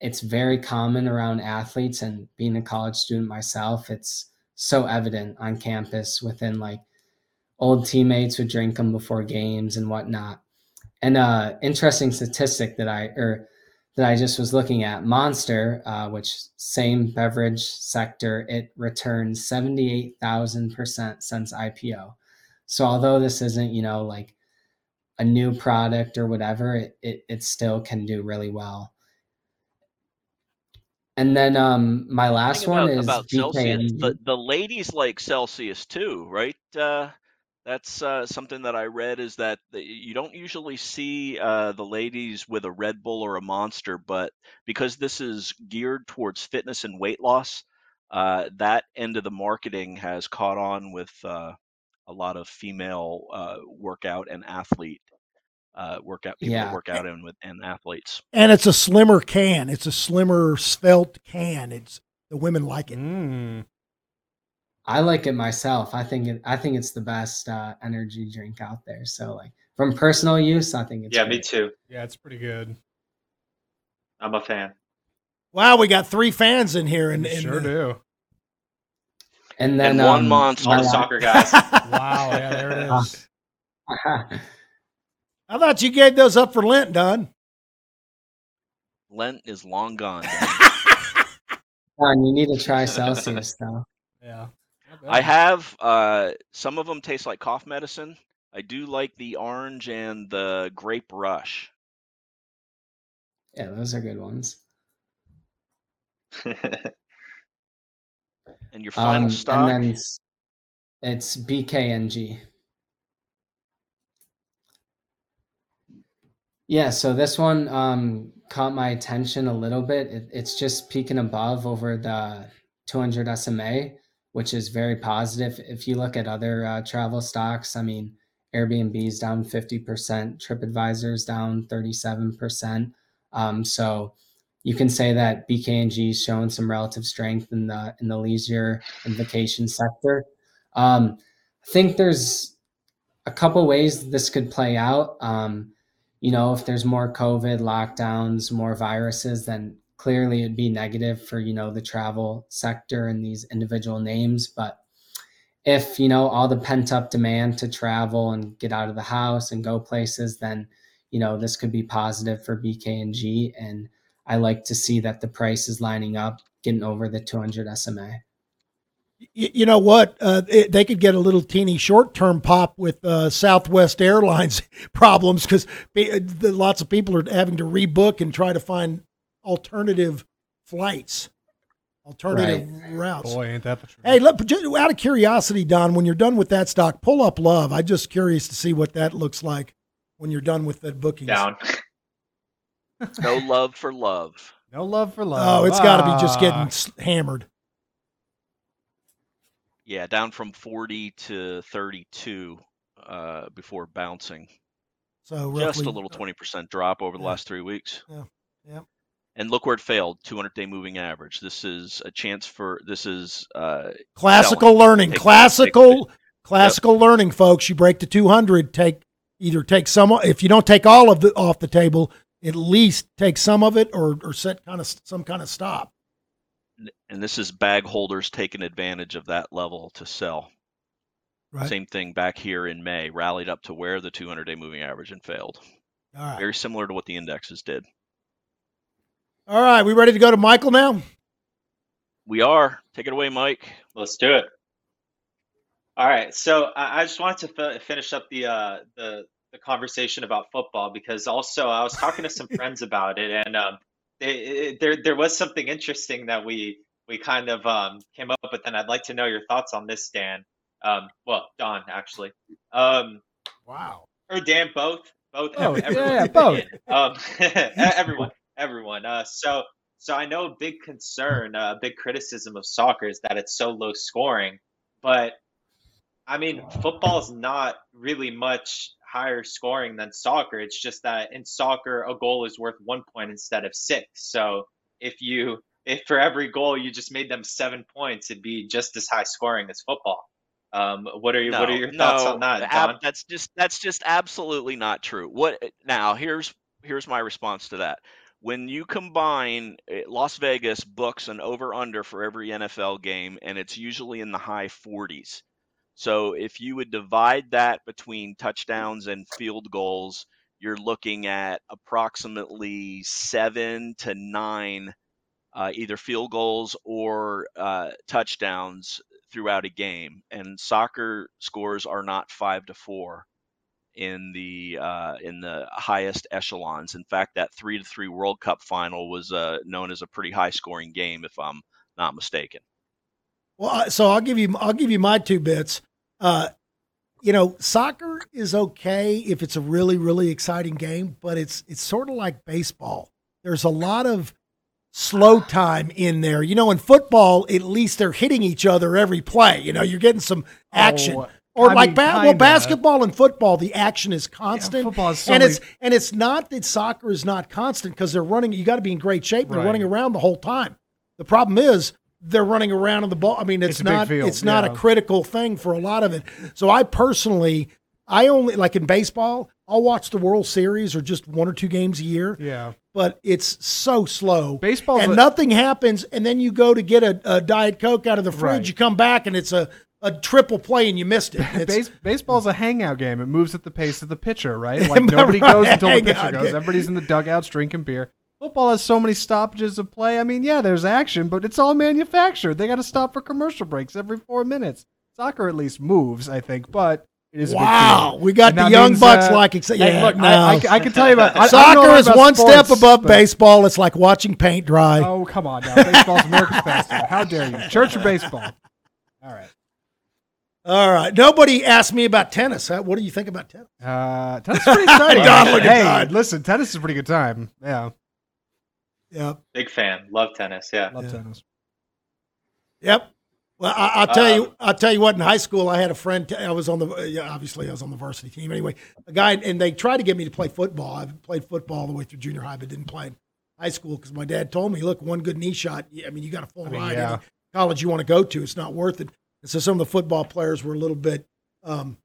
[0.00, 5.58] it's very common around athletes and being a college student myself it's so evident on
[5.58, 6.80] campus within like
[7.58, 10.40] old teammates would drink them before games and whatnot
[11.02, 13.48] and uh interesting statistic that i or
[13.96, 21.22] that i just was looking at monster uh, which same beverage sector it returned 78000%
[21.22, 22.14] since ipo
[22.68, 24.34] so although this isn't you know like
[25.18, 28.92] a new product or whatever it, it, it still can do really well
[31.16, 35.84] and then um, my last Thing one is about Celsius, the, the ladies like Celsius
[35.84, 36.54] too, right?
[36.78, 37.08] Uh,
[37.66, 41.84] that's uh, something that I read is that the, you don't usually see uh, the
[41.84, 44.32] ladies with a Red Bull or a Monster, but
[44.64, 47.64] because this is geared towards fitness and weight loss,
[48.12, 51.52] uh, that end of the marketing has caught on with uh,
[52.08, 55.02] a lot of female uh, workout and athlete
[55.74, 58.20] uh, workout people that Yeah, work out and with and athletes.
[58.32, 59.68] And it's a slimmer can.
[59.68, 61.70] It's a slimmer, svelte can.
[61.70, 62.00] It's
[62.30, 62.98] the women like it.
[62.98, 63.64] Mm.
[64.86, 65.94] I like it myself.
[65.94, 69.04] I think it, I think it's the best uh, energy drink out there.
[69.04, 71.70] So like from personal use, I think it's yeah, me too.
[71.88, 72.74] Yeah, it's pretty good.
[74.20, 74.72] I'm a fan.
[75.52, 78.00] Wow, we got three fans in here, and, We and sure do.
[79.58, 80.68] And then And one um, monster.
[80.68, 81.52] All my the soccer guys.
[81.90, 83.28] Wow, yeah, there it is.
[85.48, 87.28] I thought you gave those up for Lent, Don.
[89.10, 90.24] Lent is long gone.
[91.98, 93.84] Don, you need to try Celsius though.
[94.22, 94.48] Yeah.
[95.02, 98.16] Not I have uh, some of them taste like cough medicine.
[98.52, 101.72] I do like the orange and the grape rush.
[103.54, 104.56] Yeah, those are good ones.
[108.72, 110.20] And your final Um, stock, and then it's,
[111.02, 112.40] it's BKNG.
[116.66, 120.08] Yeah, so this one um, caught my attention a little bit.
[120.08, 122.50] It, it's just peaking above over the
[122.86, 123.92] 200 SMA,
[124.32, 125.58] which is very positive.
[125.66, 128.14] If you look at other uh, travel stocks, I mean,
[128.54, 129.84] Airbnb's down 50%,
[130.38, 132.92] TripAdvisor's down 37%.
[133.32, 134.14] Um, so
[134.64, 138.82] you can say that BKNG is showing some relative strength in the in the leisure
[139.04, 140.24] and vacation sector.
[140.74, 141.18] Um,
[141.62, 142.56] I think there's
[143.26, 145.16] a couple ways this could play out.
[145.20, 145.72] Um,
[146.20, 151.38] you know, if there's more COVID lockdowns, more viruses, then clearly it'd be negative for
[151.38, 154.48] you know the travel sector and these individual names.
[154.48, 154.78] But
[155.64, 159.02] if you know all the pent up demand to travel and get out of the
[159.02, 160.66] house and go places, then
[161.10, 163.88] you know this could be positive for BKNG and
[164.28, 168.10] I like to see that the price is lining up, getting over the 200 SMA.
[169.20, 170.16] Y- you know what?
[170.20, 174.62] Uh, it, they could get a little teeny short term pop with uh, Southwest Airlines
[174.92, 175.66] problems because
[176.42, 179.02] lots of people are having to rebook and try to find
[179.44, 180.26] alternative
[180.66, 181.30] flights,
[182.04, 183.34] alternative routes.
[183.34, 184.04] Boy, ain't that the truth.
[184.04, 184.38] Hey, look,
[184.76, 187.72] out of curiosity, Don, when you're done with that stock, pull up Love.
[187.72, 189.74] I'm just curious to see what that looks like
[190.18, 191.28] when you're done with the bookings.
[191.28, 191.56] Down.
[193.20, 194.34] No love for love.
[194.70, 195.62] No love for love.
[195.62, 196.40] Oh, it's got to be just Ah.
[196.68, 197.46] getting hammered.
[199.86, 202.58] Yeah, down from 40 to 32
[203.06, 204.48] uh, before bouncing.
[205.24, 207.28] So Just a little 20% drop over the Yeah.
[207.30, 208.02] last three weeks.
[208.10, 208.24] Yeah,
[208.66, 208.80] yeah.
[209.36, 211.40] And look where it failed 200 day moving average.
[211.40, 214.78] This is a chance for, this is uh, classical selling.
[214.78, 215.10] learning.
[215.12, 216.10] Take- classical,
[216.44, 217.68] classical learning, folks.
[217.70, 218.74] You break the 200.
[218.74, 219.00] Take
[219.38, 220.12] either take some.
[220.24, 222.12] If you don't take all of the off the table,
[222.44, 225.92] at least take some of it, or or set kind of some kind of stop.
[227.10, 230.50] and this is bag holders taking advantage of that level to sell.
[231.50, 231.68] Right.
[231.68, 235.12] Same thing back here in May, rallied up to where the 200 day moving average
[235.12, 235.58] and failed.
[236.16, 236.38] All right.
[236.38, 237.84] Very similar to what the indexes did.
[239.46, 239.82] All right.
[239.82, 241.00] We ready to go to Michael now?
[242.26, 242.80] We are.
[242.94, 243.66] Take it away, Mike.
[243.94, 244.44] Let's do it.
[245.96, 246.34] All right.
[246.34, 249.22] So I, I just wanted to fi- finish up the uh, the
[249.52, 253.56] the conversation about football because also I was talking to some friends about it, and
[253.56, 253.78] um,
[254.20, 256.78] it, it, there there was something interesting that we
[257.08, 259.86] we kind of um, came up with, and I'd like to know your thoughts on
[259.86, 260.44] this, Dan.
[260.84, 262.32] Um, well, Don actually,
[262.72, 263.20] um,
[263.66, 264.04] Wow.
[264.30, 265.00] or Dan, both,
[265.32, 266.62] both, Oh, every, yeah, both.
[266.88, 267.16] Um,
[267.76, 269.04] everyone, everyone.
[269.06, 269.64] Uh, so
[269.98, 273.70] So I know a big concern, a big criticism of soccer is that it's so
[273.70, 274.58] low scoring,
[275.02, 275.32] but
[276.26, 280.60] I mean, football is not really much higher scoring than soccer.
[280.60, 284.06] It's just that in soccer, a goal is worth one point instead of six.
[284.14, 284.64] So
[285.00, 288.96] if you if for every goal you just made them seven points, it'd be just
[288.96, 290.22] as high scoring as football.
[290.72, 293.50] Um, what are you, No, what are your thoughts no, on that, ab- that's just
[293.56, 295.28] that's just absolutely not true.
[295.28, 296.14] What now?
[296.14, 298.00] Here's here's my response to that.
[298.40, 303.56] When you combine eh, Las Vegas books an over under for every NFL game, and
[303.56, 305.42] it's usually in the high 40s.
[305.98, 310.26] So if you would divide that between touchdowns and field goals,
[310.60, 314.94] you're looking at approximately seven to nine
[315.56, 319.00] uh, either field goals or uh, touchdowns
[319.32, 320.22] throughout a game.
[320.30, 323.24] And soccer scores are not five to four
[323.96, 326.94] in the uh, in the highest echelons.
[326.94, 330.30] In fact, that three to three World Cup final was uh, known as a pretty
[330.30, 331.60] high scoring game, if I'm
[331.96, 332.60] not mistaken.
[333.56, 335.82] Well, so I'll give you I'll give you my two bits.
[336.20, 336.48] Uh,
[337.22, 341.80] you know, soccer is okay if it's a really really exciting game, but it's it's
[341.82, 343.10] sort of like baseball.
[343.44, 344.32] There's a lot of
[344.92, 346.42] slow time in there.
[346.42, 349.60] You know, in football, at least they're hitting each other every play.
[349.60, 351.16] You know, you're getting some action.
[351.18, 354.84] Oh, or I like mean, ba- well, basketball and football, the action is constant.
[354.84, 358.22] football is so and it's and it's not that soccer is not constant because they're
[358.22, 358.52] running.
[358.52, 359.48] You got to be in great shape.
[359.48, 359.66] They're Right.
[359.66, 360.76] running around the whole time.
[361.18, 363.36] The problem is they're running around on the ball.
[363.38, 364.72] I mean, it's, It's not it's not yeah.
[364.72, 366.22] a critical thing for a lot of it.
[366.54, 367.68] So I personally,
[368.06, 371.68] I only like in baseball, I'll watch the World Series or just one or two
[371.68, 372.36] games a year.
[372.40, 372.72] Yeah.
[372.94, 374.56] But it's so slow.
[374.58, 378.06] Baseball and a- nothing happens, and then you go to get a, a diet coke
[378.06, 378.42] out of the fridge.
[378.58, 378.68] Right.
[378.68, 379.68] You come back and it's a,
[380.02, 381.66] a triple play, and you missed it.
[381.68, 383.20] Base, baseball's a hangout game.
[383.20, 384.80] It moves at the pace of the pitcher, right?
[384.88, 385.52] Like nobody right?
[385.52, 386.54] goes until the pitcher goes.
[386.54, 388.12] Everybody's in the dugouts drinking beer.
[388.40, 390.20] Football has so many stoppages of play.
[390.20, 392.54] I mean, yeah, there's action, but it's all manufactured.
[392.54, 394.86] They got to stop for commercial breaks every four minutes.
[395.16, 398.90] Soccer at least moves, I think, but it is wow, we got And the young
[398.92, 400.04] means, bucks uh, like hey, yeah.
[400.04, 400.26] look, no.
[400.26, 402.34] I, I, I can tell you about I, I don't know Soccer is about one
[402.36, 403.66] step above but- baseball.
[403.66, 405.00] It's like watching paint dry.
[405.00, 405.74] Oh, come on now.
[405.74, 407.06] Baseball's America's pastime.
[407.08, 407.68] How dare you?
[407.68, 408.50] Church or baseball?
[409.22, 409.48] All right.
[410.64, 411.16] All right.
[411.16, 412.68] Nobody asked me about tennis.
[412.68, 412.82] Huh?
[412.82, 413.68] What do you think about tennis?
[413.82, 415.24] Uh, tennis is pretty exciting.
[415.24, 417.50] Don, look at hey, listen, tennis is a pretty good time.
[417.62, 417.90] Yeah,
[419.10, 419.34] Yeah.
[419.54, 420.06] Big fan.
[420.10, 420.70] Love tennis.
[420.72, 420.90] Yeah.
[420.92, 421.10] love Yeah.
[421.10, 421.42] tennis.
[422.80, 423.10] Yep.
[423.58, 424.46] Well, I, I'll tell you.
[424.46, 425.16] Um, I'll tell you what.
[425.16, 426.32] In high school, I had a friend.
[426.38, 427.08] I was on the.
[427.08, 428.52] Yeah, obviously, I was on the varsity team.
[428.52, 430.94] Anyway, a guy, and they tried to get me to play football.
[430.94, 433.16] I played football all the way through junior high, but didn't play in
[433.58, 435.86] high school because my dad told me, "Look, one good knee shot.
[436.06, 436.92] I mean, you got a full I mean, ride.
[436.98, 437.18] yeah.
[437.52, 439.08] College you want to go to, it's not worth it."
[439.42, 441.26] And so some of the football players were a little bit
[441.64, 441.98] um,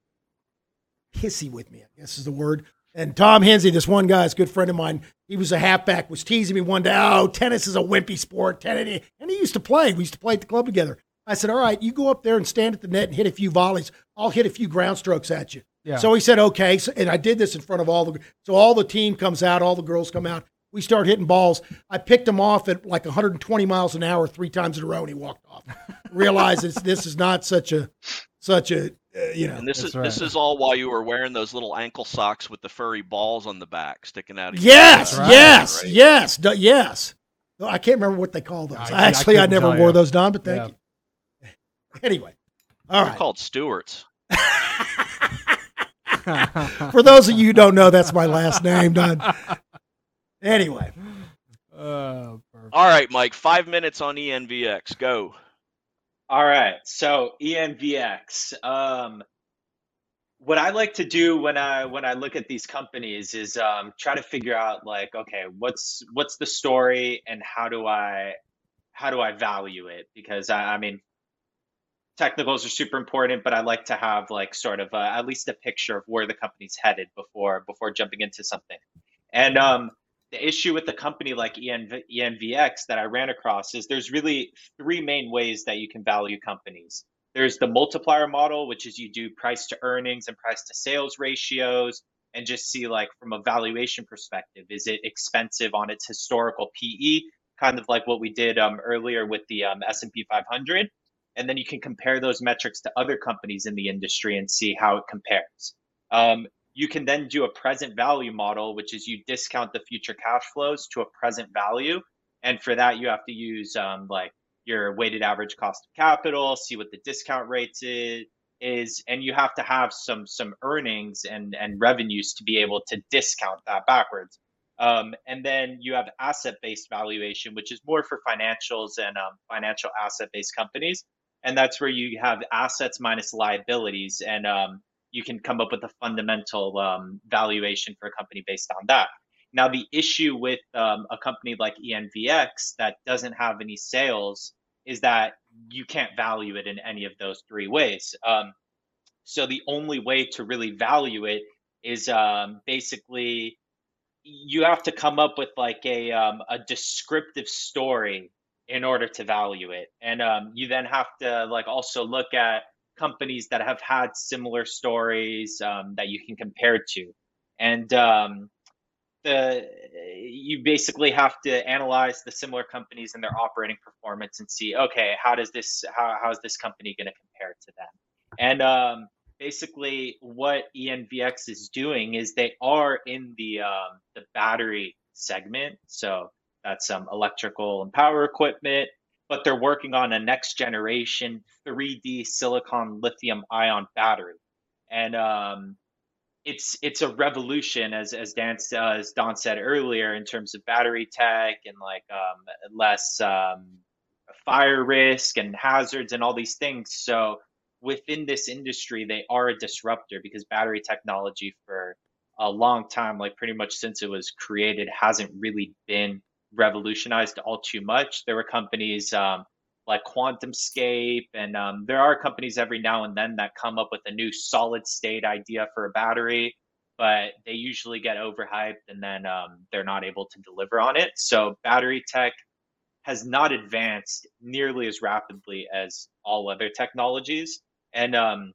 [1.16, 1.84] pissy with me.
[1.84, 2.66] I guess is the word.
[2.96, 5.02] And Tom Hensey, this one guy, is a good friend of mine.
[5.28, 6.96] He was a halfback, was teasing me one day.
[6.96, 8.62] Oh, tennis is a wimpy sport.
[8.62, 9.94] Tennis, and he used to play.
[9.94, 10.98] We used to play at the club together.
[11.26, 13.28] I said, "All right, you go up there and stand at the net and hit
[13.28, 13.92] a few volleys.
[14.18, 15.98] I'll hit a few ground strokes at you." Yeah.
[15.98, 18.20] So he said, "Okay." So, and I did this in front of all the.
[18.46, 20.46] So all the team comes out, all the girls come out.
[20.74, 21.62] We start hitting balls.
[21.90, 25.00] I picked him off at like 120 miles an hour three times in a row,
[25.00, 25.64] and he walked off.
[26.12, 27.90] Realizes this is not such a
[28.44, 29.56] such a uh, you know.
[29.56, 32.50] And this That's is this is all while you were wearing those little ankle socks
[32.50, 34.54] with the furry balls on the back sticking out.
[34.56, 35.32] Of your, Yes, uh, right.
[35.32, 35.92] yes, right?
[35.92, 37.14] yes, d- yes.
[37.60, 38.78] No, I can't remember what they call those.
[38.80, 39.94] I- I Actually, I, couldn't never wore you.
[39.94, 40.32] those, Don.
[40.32, 40.68] But thank Yeah.
[40.68, 40.74] you.
[42.04, 42.34] Anyway,
[42.90, 43.18] all They're right.
[43.18, 44.06] called Stewarts.
[46.92, 49.22] For those of you who don't know, that's my last name, Don.
[50.42, 50.92] Anyway,
[51.78, 52.74] Oh, perfect.
[52.74, 53.34] All right, Mike.
[53.34, 54.98] Five minutes on ENVX.
[54.98, 55.36] Go.
[56.34, 56.78] All right.
[56.84, 58.56] So ENVX.
[58.64, 59.22] Um,
[60.40, 63.94] what I like to do when I when I look at these companies is um,
[64.00, 68.34] try to figure out like, okay, what's what's the story and how do I
[68.94, 70.08] how do I value it?
[70.16, 71.02] Because I, I mean,
[72.18, 75.50] technicals are super important, but I like to have like sort of uh at least
[75.50, 78.78] a picture of where the company's headed before before jumping into something.
[79.32, 79.92] And um,
[80.34, 84.52] the issue with a company like ENV, ENVX that I ran across is there's really
[84.82, 87.06] three main ways that you can value companies.
[87.36, 91.18] There's the multiplier model, which is you do price to earnings and price to sales
[91.20, 92.02] ratios
[92.34, 97.22] and just see like from a valuation perspective, is it expensive on its historical PE,
[97.60, 100.90] kind of like what we did um, earlier with the um, S&P 500.
[101.36, 104.76] And then you can compare those metrics to other companies in the industry and see
[104.80, 105.76] how it compares.
[106.10, 110.14] Um, you can then do a present value model, which is you discount the future
[110.14, 112.02] cash flows to a present value.
[112.42, 114.32] And for that, you have to use um, like
[114.66, 118.26] your weighted average cost of capital, see what the discount rates is,
[118.60, 122.82] is, and you have to have some some earnings and and revenues to be able
[122.88, 124.40] to discount that backwards.
[124.80, 129.38] Um, and then you have asset based valuation, which is more for financials and um,
[129.50, 131.04] financial asset based companies.
[131.44, 134.82] And that's where you have assets minus liabilities, and um,
[135.14, 139.08] you can come up with a fundamental um, valuation for a company based on that.
[139.54, 144.54] Now, the issue with um, a company like ENVX that doesn't have any sales
[144.86, 145.34] is that
[145.70, 148.16] you can't value it in any of those three ways.
[148.28, 148.54] Um,
[149.24, 151.44] so the only way to really value it
[151.84, 153.58] is um, basically
[154.24, 158.32] you have to come up with like a um, a descriptive story
[158.68, 162.64] in order to value it, and um, you then have to like also look at
[162.98, 167.12] companies that have had similar stories um, that you can compare to,
[167.60, 168.50] and um,
[169.24, 169.68] the
[170.16, 175.14] you basically have to analyze the similar companies and their operating performance and see okay
[175.22, 177.88] how does this how, how is this company going to compare to them?
[178.40, 179.08] And um,
[179.40, 185.78] basically what envx is doing is they are in the um, the battery segment.
[185.88, 186.30] So
[186.64, 188.90] that's some um, electrical and power equipment
[189.30, 194.36] but they're working on a next generation 3d silicon lithium ion battery
[194.92, 195.76] and um,
[196.46, 200.66] it's it's a revolution as as Dan uh, as Don said earlier in terms of
[200.66, 202.44] battery tech and like um,
[202.76, 203.66] less um,
[204.46, 206.92] fire risk and hazards and all these things.
[206.94, 207.38] So
[207.82, 211.96] within this industry, they are a disruptor because battery technology for
[212.40, 216.22] a long time, like pretty much since it was created, hasn't really been
[216.56, 218.24] revolutionized all too much.
[218.26, 219.46] There were companies um,
[219.88, 224.02] like QuantumScape, and um, there are companies every now and then that come up with
[224.06, 226.56] a new solid state idea for a battery,
[226.98, 231.12] but they usually get overhyped and then um, they're not able to deliver on it.
[231.16, 232.34] So battery tech
[233.04, 237.60] has not advanced nearly as rapidly as all other technologies.
[237.94, 238.54] And um,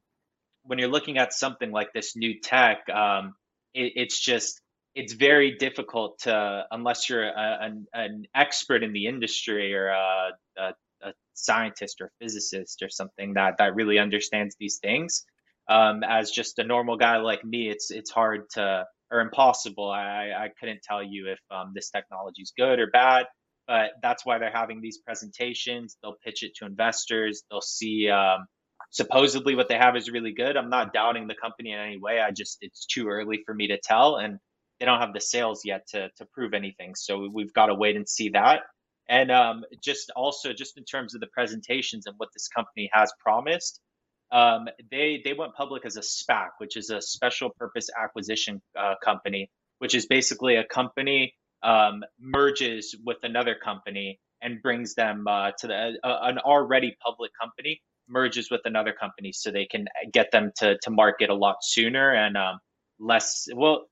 [0.62, 3.34] when you're looking at something like this new tech, um,
[3.74, 4.60] it, it's just
[4.98, 10.30] it's very difficult to unless you're a, an, an expert in the industry or a,
[10.58, 15.24] a a scientist or physicist or something that that really understands these things.
[15.68, 19.88] Um, as just a normal guy like me, it's it's hard to or impossible.
[19.88, 23.26] I I couldn't tell you if um, this technology is good or bad,
[23.68, 25.96] but that's why they're having these presentations.
[26.02, 27.44] They'll pitch it to investors.
[27.50, 28.08] They'll see.
[28.10, 28.46] Um,
[28.90, 30.56] supposedly what they have is really good.
[30.56, 32.20] I'm not doubting the company in any way.
[32.20, 34.38] I just it's too early for me to tell, and
[34.78, 36.94] they don't have the sales yet to to prove anything.
[36.94, 38.62] So we've got to wait and see that.
[39.08, 43.10] And um, just also, just in terms of the presentations and what this company has
[43.20, 43.80] promised,
[44.30, 48.94] um, they they went public as a SPAC, which is a special purpose acquisition uh,
[49.02, 55.50] company, which is basically a company um, merges with another company and brings them uh,
[55.58, 60.30] to the, uh, an already public company merges with another company so they can get
[60.30, 62.58] them to to market a lot sooner and um,
[62.98, 63.86] less well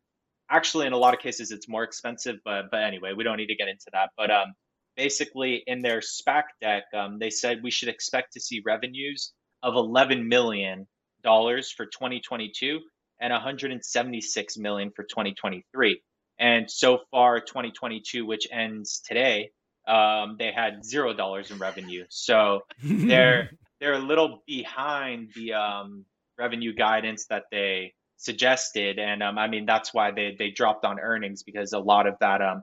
[0.51, 3.47] actually in a lot of cases it's more expensive but but anyway we don't need
[3.47, 4.53] to get into that but um
[4.97, 9.33] basically in their SPAC deck, um, they said we should expect to see revenues
[9.63, 10.87] of $11 million
[11.23, 12.81] for 2022
[13.21, 16.03] and 176 million for 2023.
[16.39, 19.51] And so far, 2022, which ends today,
[19.89, 22.05] um, they had zero dollars in revenue.
[22.11, 26.05] So they're they're a little behind the um,
[26.39, 31.01] revenue guidance that they suggested, and um, I mean that's why they they dropped on
[31.01, 32.63] earnings because a lot of that um,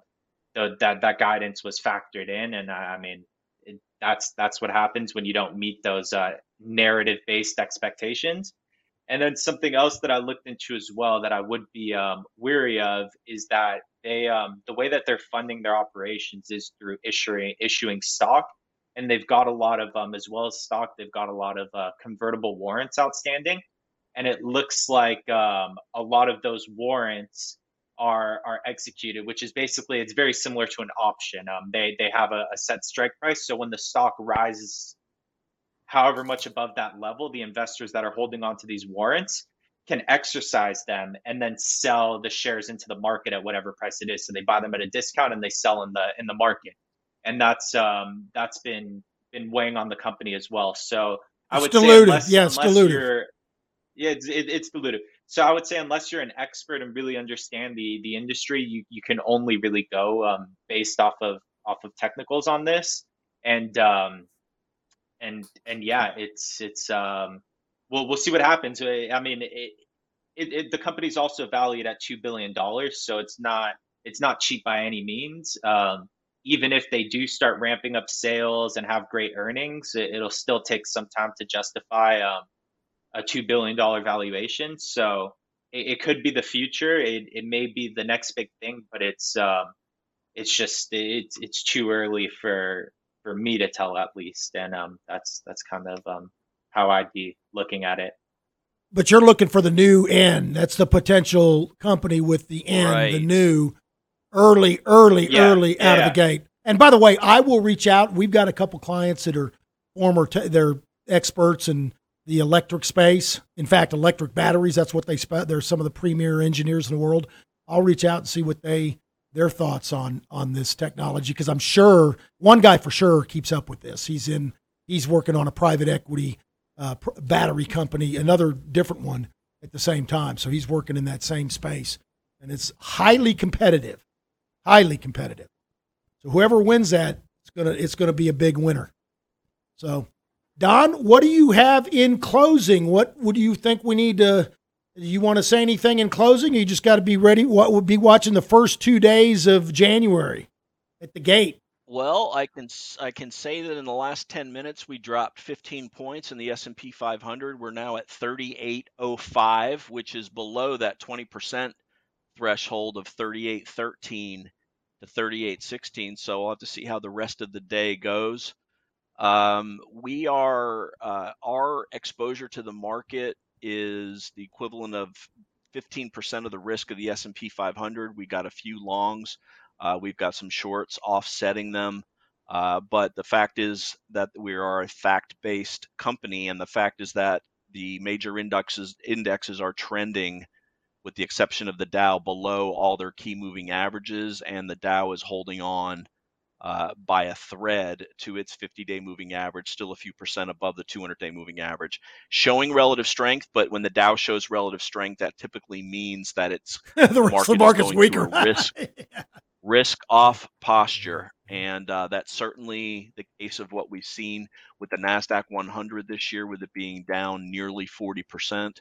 [0.55, 3.25] the, that that guidance was factored in, and I, I mean
[3.63, 8.53] it, that's that's what happens when you don't meet those uh, narrative based expectations.
[9.09, 12.23] And then something else that I looked into as well that I would be um,
[12.37, 16.97] weary of is that they um, the way that they're funding their operations is through
[17.03, 18.47] issuing issuing stock,
[18.95, 21.57] and they've got a lot of um, as well as stock, they've got a lot
[21.59, 23.61] of uh, convertible warrants outstanding,
[24.15, 27.57] and it looks like um, a lot of those warrants
[27.97, 31.47] are are executed, which is basically it's very similar to an option.
[31.49, 34.95] Um, they they have a, a set strike price, so when the stock rises,
[35.85, 39.47] however much above that level, the investors that are holding on to these warrants
[39.87, 44.09] can exercise them and then sell the shares into the market at whatever price it
[44.09, 44.25] is.
[44.25, 46.73] So they buy them at a discount and they sell in the in the market,
[47.25, 50.75] and that's um that's been been weighing on the company as well.
[50.75, 51.17] So
[51.49, 51.81] I would dilutive.
[51.81, 52.89] say unless, yeah, it's unless dilutive.
[52.89, 53.25] you're
[53.95, 54.99] yeah, it's, it, it's dilutive.
[55.27, 58.83] So I would say unless you're an expert and really understand the the industry, you,
[58.89, 63.05] you can only really go um, based off of off of technicals on this.
[63.45, 64.27] And um,
[65.21, 67.41] and and yeah, it's it's um,
[67.89, 68.81] we'll we'll see what happens.
[68.81, 69.71] I mean, it,
[70.35, 73.73] it, it the company's also valued at two billion dollars, so it's not
[74.05, 75.57] it's not cheap by any means.
[75.63, 76.09] Um,
[76.45, 80.61] even if they do start ramping up sales and have great earnings, it, will still
[80.61, 82.43] take some time to justify um,
[83.13, 84.77] a two billion dollar valuation.
[84.79, 85.35] So
[85.71, 86.97] it, it could be the future.
[86.99, 89.65] It it may be the next big thing, but it's um,
[90.35, 92.91] it's just it's it's too early for
[93.23, 96.31] for me to tell at least, and um, that's that's kind of um
[96.71, 98.13] how I'd be looking at it.
[98.91, 100.53] But you're looking for the new N.
[100.53, 103.11] That's the potential company with the N, Right.
[103.11, 103.73] the new
[104.31, 106.43] early, early, Yeah, early out of the gate.
[106.65, 108.13] And by the way, I will reach out.
[108.13, 109.51] We've got a couple clients that are
[109.95, 110.75] former, te- they're
[111.07, 111.93] experts in
[112.25, 113.41] the electric space.
[113.57, 114.75] In fact, electric batteries.
[114.75, 115.17] That's what they.
[115.17, 117.27] Spe- they're some of the premier engineers in the world.
[117.67, 118.99] I'll reach out and see what they
[119.33, 123.69] their thoughts on on this technology because I'm sure one guy for sure keeps up
[123.69, 124.05] with this.
[124.05, 124.53] He's in.
[124.87, 126.39] He's working on a private equity
[126.77, 129.29] uh, pr- battery company, another different one
[129.63, 130.37] at the same time.
[130.37, 131.97] So he's working in that same space,
[132.41, 134.03] and it's highly competitive,
[134.65, 135.47] highly competitive.
[136.21, 138.91] So whoever wins that, it's gonna it's gonna be a big winner.
[139.75, 140.07] So,
[140.57, 142.87] Don, what do you have in closing?
[142.87, 144.51] What would you think we need to?
[144.95, 146.53] You want to say anything in closing?
[146.53, 147.45] You just got to be ready.
[147.45, 150.49] What would be watching the first two days of January
[151.01, 151.59] at the gate?
[151.87, 155.89] Well, I can I can say that in the last 10 minutes we dropped 15
[155.89, 157.59] points in the S&P 500.
[157.59, 161.73] We're now at 3805, which is below that 20%
[162.37, 164.51] threshold of 3813
[165.01, 166.15] to 3816.
[166.15, 168.53] So I'll have to see how the rest of the day goes.
[169.19, 175.09] Um, we are uh, our exposure to the market is the equivalent of
[175.75, 178.17] 15% of the risk of the S&P 500.
[178.17, 179.37] We got a few longs.
[179.79, 182.03] Uh, we've got some shorts offsetting them.
[182.49, 187.13] Uh, but the fact is that we are a fact-based company, and the fact is
[187.13, 187.41] that
[187.71, 190.45] the major indexes indexes are trending,
[191.03, 195.13] with the exception of the Dow, below all their key moving averages, and the Dow
[195.13, 196.05] is holding on
[196.63, 200.85] uh, by a thread to its 50-day moving average, still a few percent above the
[200.85, 201.99] 200-day moving average,
[202.29, 203.47] showing relative strength.
[203.53, 207.55] But when the Dow shows relative strength, that typically means that it's the of the
[207.57, 208.29] market's weaker.
[208.29, 208.75] through a risk
[209.63, 211.31] risk off posture.
[211.49, 214.47] And uh, that's certainly the case of what we've seen
[214.79, 218.77] with the NASDAQ 100 this year, with it being down nearly 40%.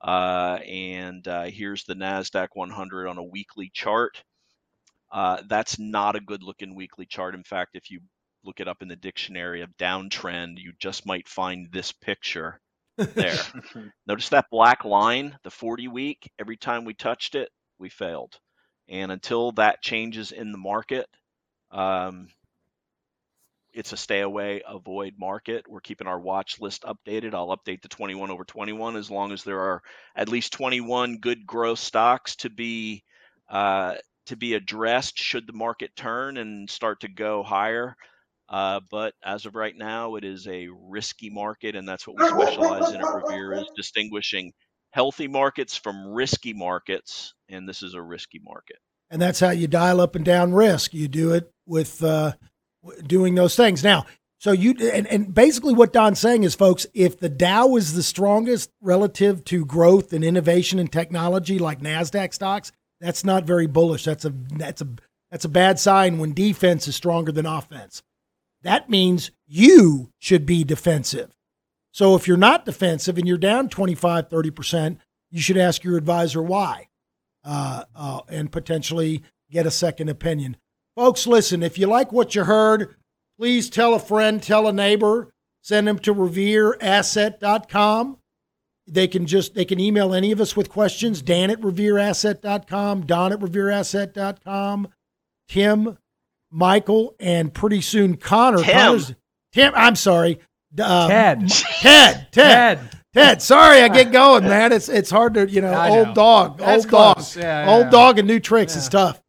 [0.00, 4.22] Uh, and uh, here's the NASDAQ 100 on a weekly chart.
[5.14, 7.36] Uh, that's not a good looking weekly chart.
[7.36, 8.00] In fact, if you
[8.44, 12.60] look it up in the dictionary of downtrend, you just might find this picture
[12.96, 13.38] there.
[14.08, 17.48] Notice that black line, the 40 week, every time we touched it,
[17.78, 18.34] we failed.
[18.88, 21.06] And until that changes in the market,
[21.70, 22.26] um,
[23.72, 25.64] it's a stay away, avoid market.
[25.68, 27.34] We're keeping our watch list updated.
[27.34, 29.82] I'll update the 21 over 21 as long as there are
[30.16, 33.04] at least 21 good growth stocks to be
[33.48, 33.94] uh,
[34.26, 37.96] to be addressed should the market turn and start to go higher.
[38.48, 42.28] Uh, but as of right now, it is a risky market, and that's what we
[42.28, 44.52] specialize in at Revere is distinguishing
[44.90, 48.76] healthy markets from risky markets, and this is a risky market.
[49.10, 50.92] and that's how you dial up and down risk.
[50.92, 52.32] You do it with uh,
[53.06, 53.82] doing those things.
[53.82, 54.06] Now,
[54.38, 58.02] so you and, and basically what Don's saying is, folks, if the Dow is the
[58.02, 64.04] strongest relative to growth and innovation and technology, like Nasdaq stocks, that's not very bullish.
[64.04, 64.88] That's a that's a
[65.30, 68.02] that's a bad sign when defense is stronger than offense.
[68.62, 71.34] That means you should be defensive.
[71.92, 74.96] So if you're not defensive and you're down 25, 30%,
[75.30, 76.88] you should ask your advisor why
[77.44, 80.56] uh, uh, and potentially get a second opinion.
[80.96, 82.94] Folks, listen, if you like what you heard,
[83.38, 88.18] please tell a friend, tell a neighbor, send them to revereasset.com.
[88.86, 93.32] They can just they can email any of us with questions, Dan at revereasset.com, Don
[93.32, 94.88] at revereasset.com,
[95.48, 95.98] Tim,
[96.50, 98.58] Michael, and pretty soon Connor.
[98.62, 98.74] Tim.
[98.74, 99.14] Connor's-
[99.52, 100.40] Tim, I'm sorry.
[100.78, 101.48] Uh, Ted.
[101.80, 102.90] Ted, Ted, Ted.
[103.14, 104.72] Ted, sorry, I get going, man.
[104.72, 106.14] It's it's hard to, you know, I old know.
[106.14, 107.22] dog, That's old dog.
[107.36, 107.90] Yeah, yeah, old yeah.
[107.90, 108.74] dog, and new tricks.
[108.76, 108.90] It's Yeah.
[108.90, 109.22] tough.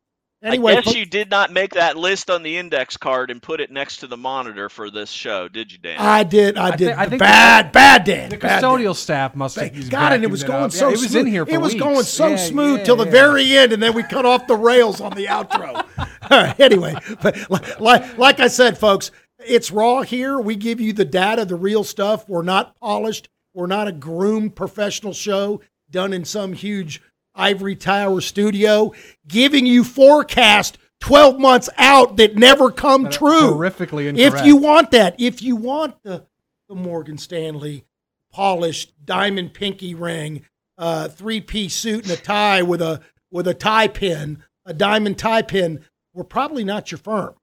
[0.46, 3.42] Anyway, I guess fo- you did not make that list on the index card and
[3.42, 5.98] put it next to the monitor for this show, did you, Dan?
[6.00, 6.90] I did, I I did.
[6.92, 8.30] I think bad, bad Dan.
[8.30, 8.72] The bad Dan.
[8.72, 10.72] custodial staff must have used God, and it was it going up.
[10.72, 11.22] so yeah, it was smooth.
[11.26, 11.84] in here for it was weeks.
[11.84, 14.56] going so Yeah, smooth yeah, till the very end, and then we cut off the
[14.56, 15.84] rails on the outro.
[15.98, 20.40] All right, anyway, but li- like, like I said, folks, it's raw here.
[20.40, 22.30] We give you the data, the real stuff.
[22.30, 23.30] We're not polished.
[23.54, 27.02] We're not a groomed professional show done in some huge
[27.36, 28.94] ivory tower studio,
[29.28, 33.54] giving you forecast 12 months out that never come That true.
[33.54, 34.40] Horrifically incorrect.
[34.40, 36.26] If you want that, if you want the,
[36.70, 37.86] the Morgan Stanley
[38.32, 40.46] polished diamond pinky ring,
[40.78, 43.02] uh, three piece suit and a tie with a
[43.32, 45.84] with a tie pin, a diamond tie pin,
[46.14, 47.36] we're probably not your firm.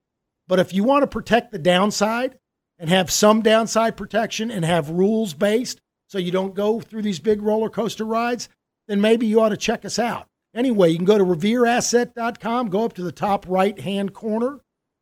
[0.47, 2.37] But if you want to protect the downside
[2.79, 7.19] and have some downside protection and have rules based so you don't go through these
[7.19, 8.49] big roller coaster rides,
[8.87, 10.27] then maybe you ought to check us out.
[10.55, 14.59] Anyway, you can go to revereasset.com, go up to the top right hand corner,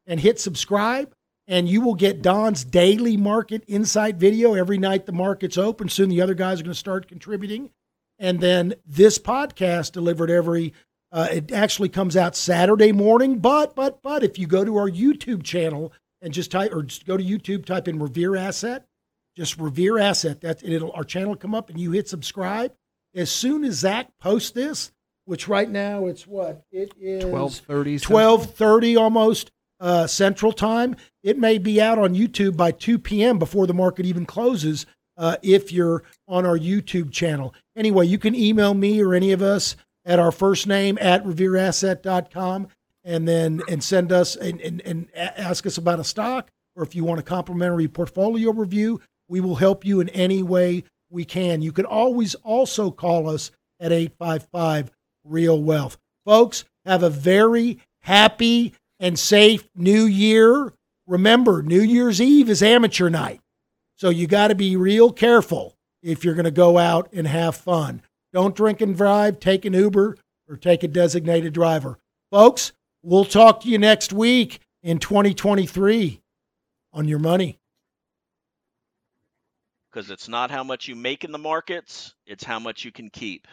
[0.07, 1.13] and hit subscribe.
[1.47, 5.89] And you will get Don's daily market insight video every night the market's open.
[5.89, 7.71] Soon the other guys are going to start contributing.
[8.19, 10.73] And then this podcast delivered every,
[11.11, 13.39] uh, it actually comes out Saturday morning.
[13.39, 15.91] But, but, but if you go to our YouTube channel
[16.21, 18.85] and just type, or just go to YouTube, type in Revere Asset,
[19.35, 22.71] just Revere Asset, that's, it'll, our channel come up and you hit subscribe.
[23.13, 24.91] As soon as Zach posts this,
[25.25, 26.63] which right now it's what?
[26.71, 28.13] It is 1230.
[28.13, 30.95] 1230 almost uh, Central Time.
[31.23, 33.39] It may be out on YouTube by 2 p.m.
[33.39, 34.85] before the market even closes
[35.17, 37.53] uh, if you're on our YouTube channel.
[37.75, 39.75] Anyway, you can email me or any of us
[40.05, 42.67] at our first name at revereasset.com
[43.03, 46.95] and then and send us and, and, and ask us about a stock or if
[46.95, 51.61] you want a complimentary portfolio review, we will help you in any way we can.
[51.61, 54.91] You can always also call us at 855
[55.23, 55.97] Real Wealth.
[56.25, 60.73] Folks, have a very happy and safe new year.
[61.07, 63.41] Remember, New Year's Eve is amateur night.
[63.97, 67.55] So you got to be real careful if you're going to go out and have
[67.55, 68.01] fun.
[68.33, 70.17] Don't drink and drive, take an Uber
[70.47, 71.99] or take a designated driver.
[72.31, 72.71] Folks,
[73.03, 76.21] we'll talk to you next week in 2023
[76.93, 77.59] on your money
[79.91, 83.09] because it's not how much you make in the markets, it's how much you can
[83.09, 83.47] keep.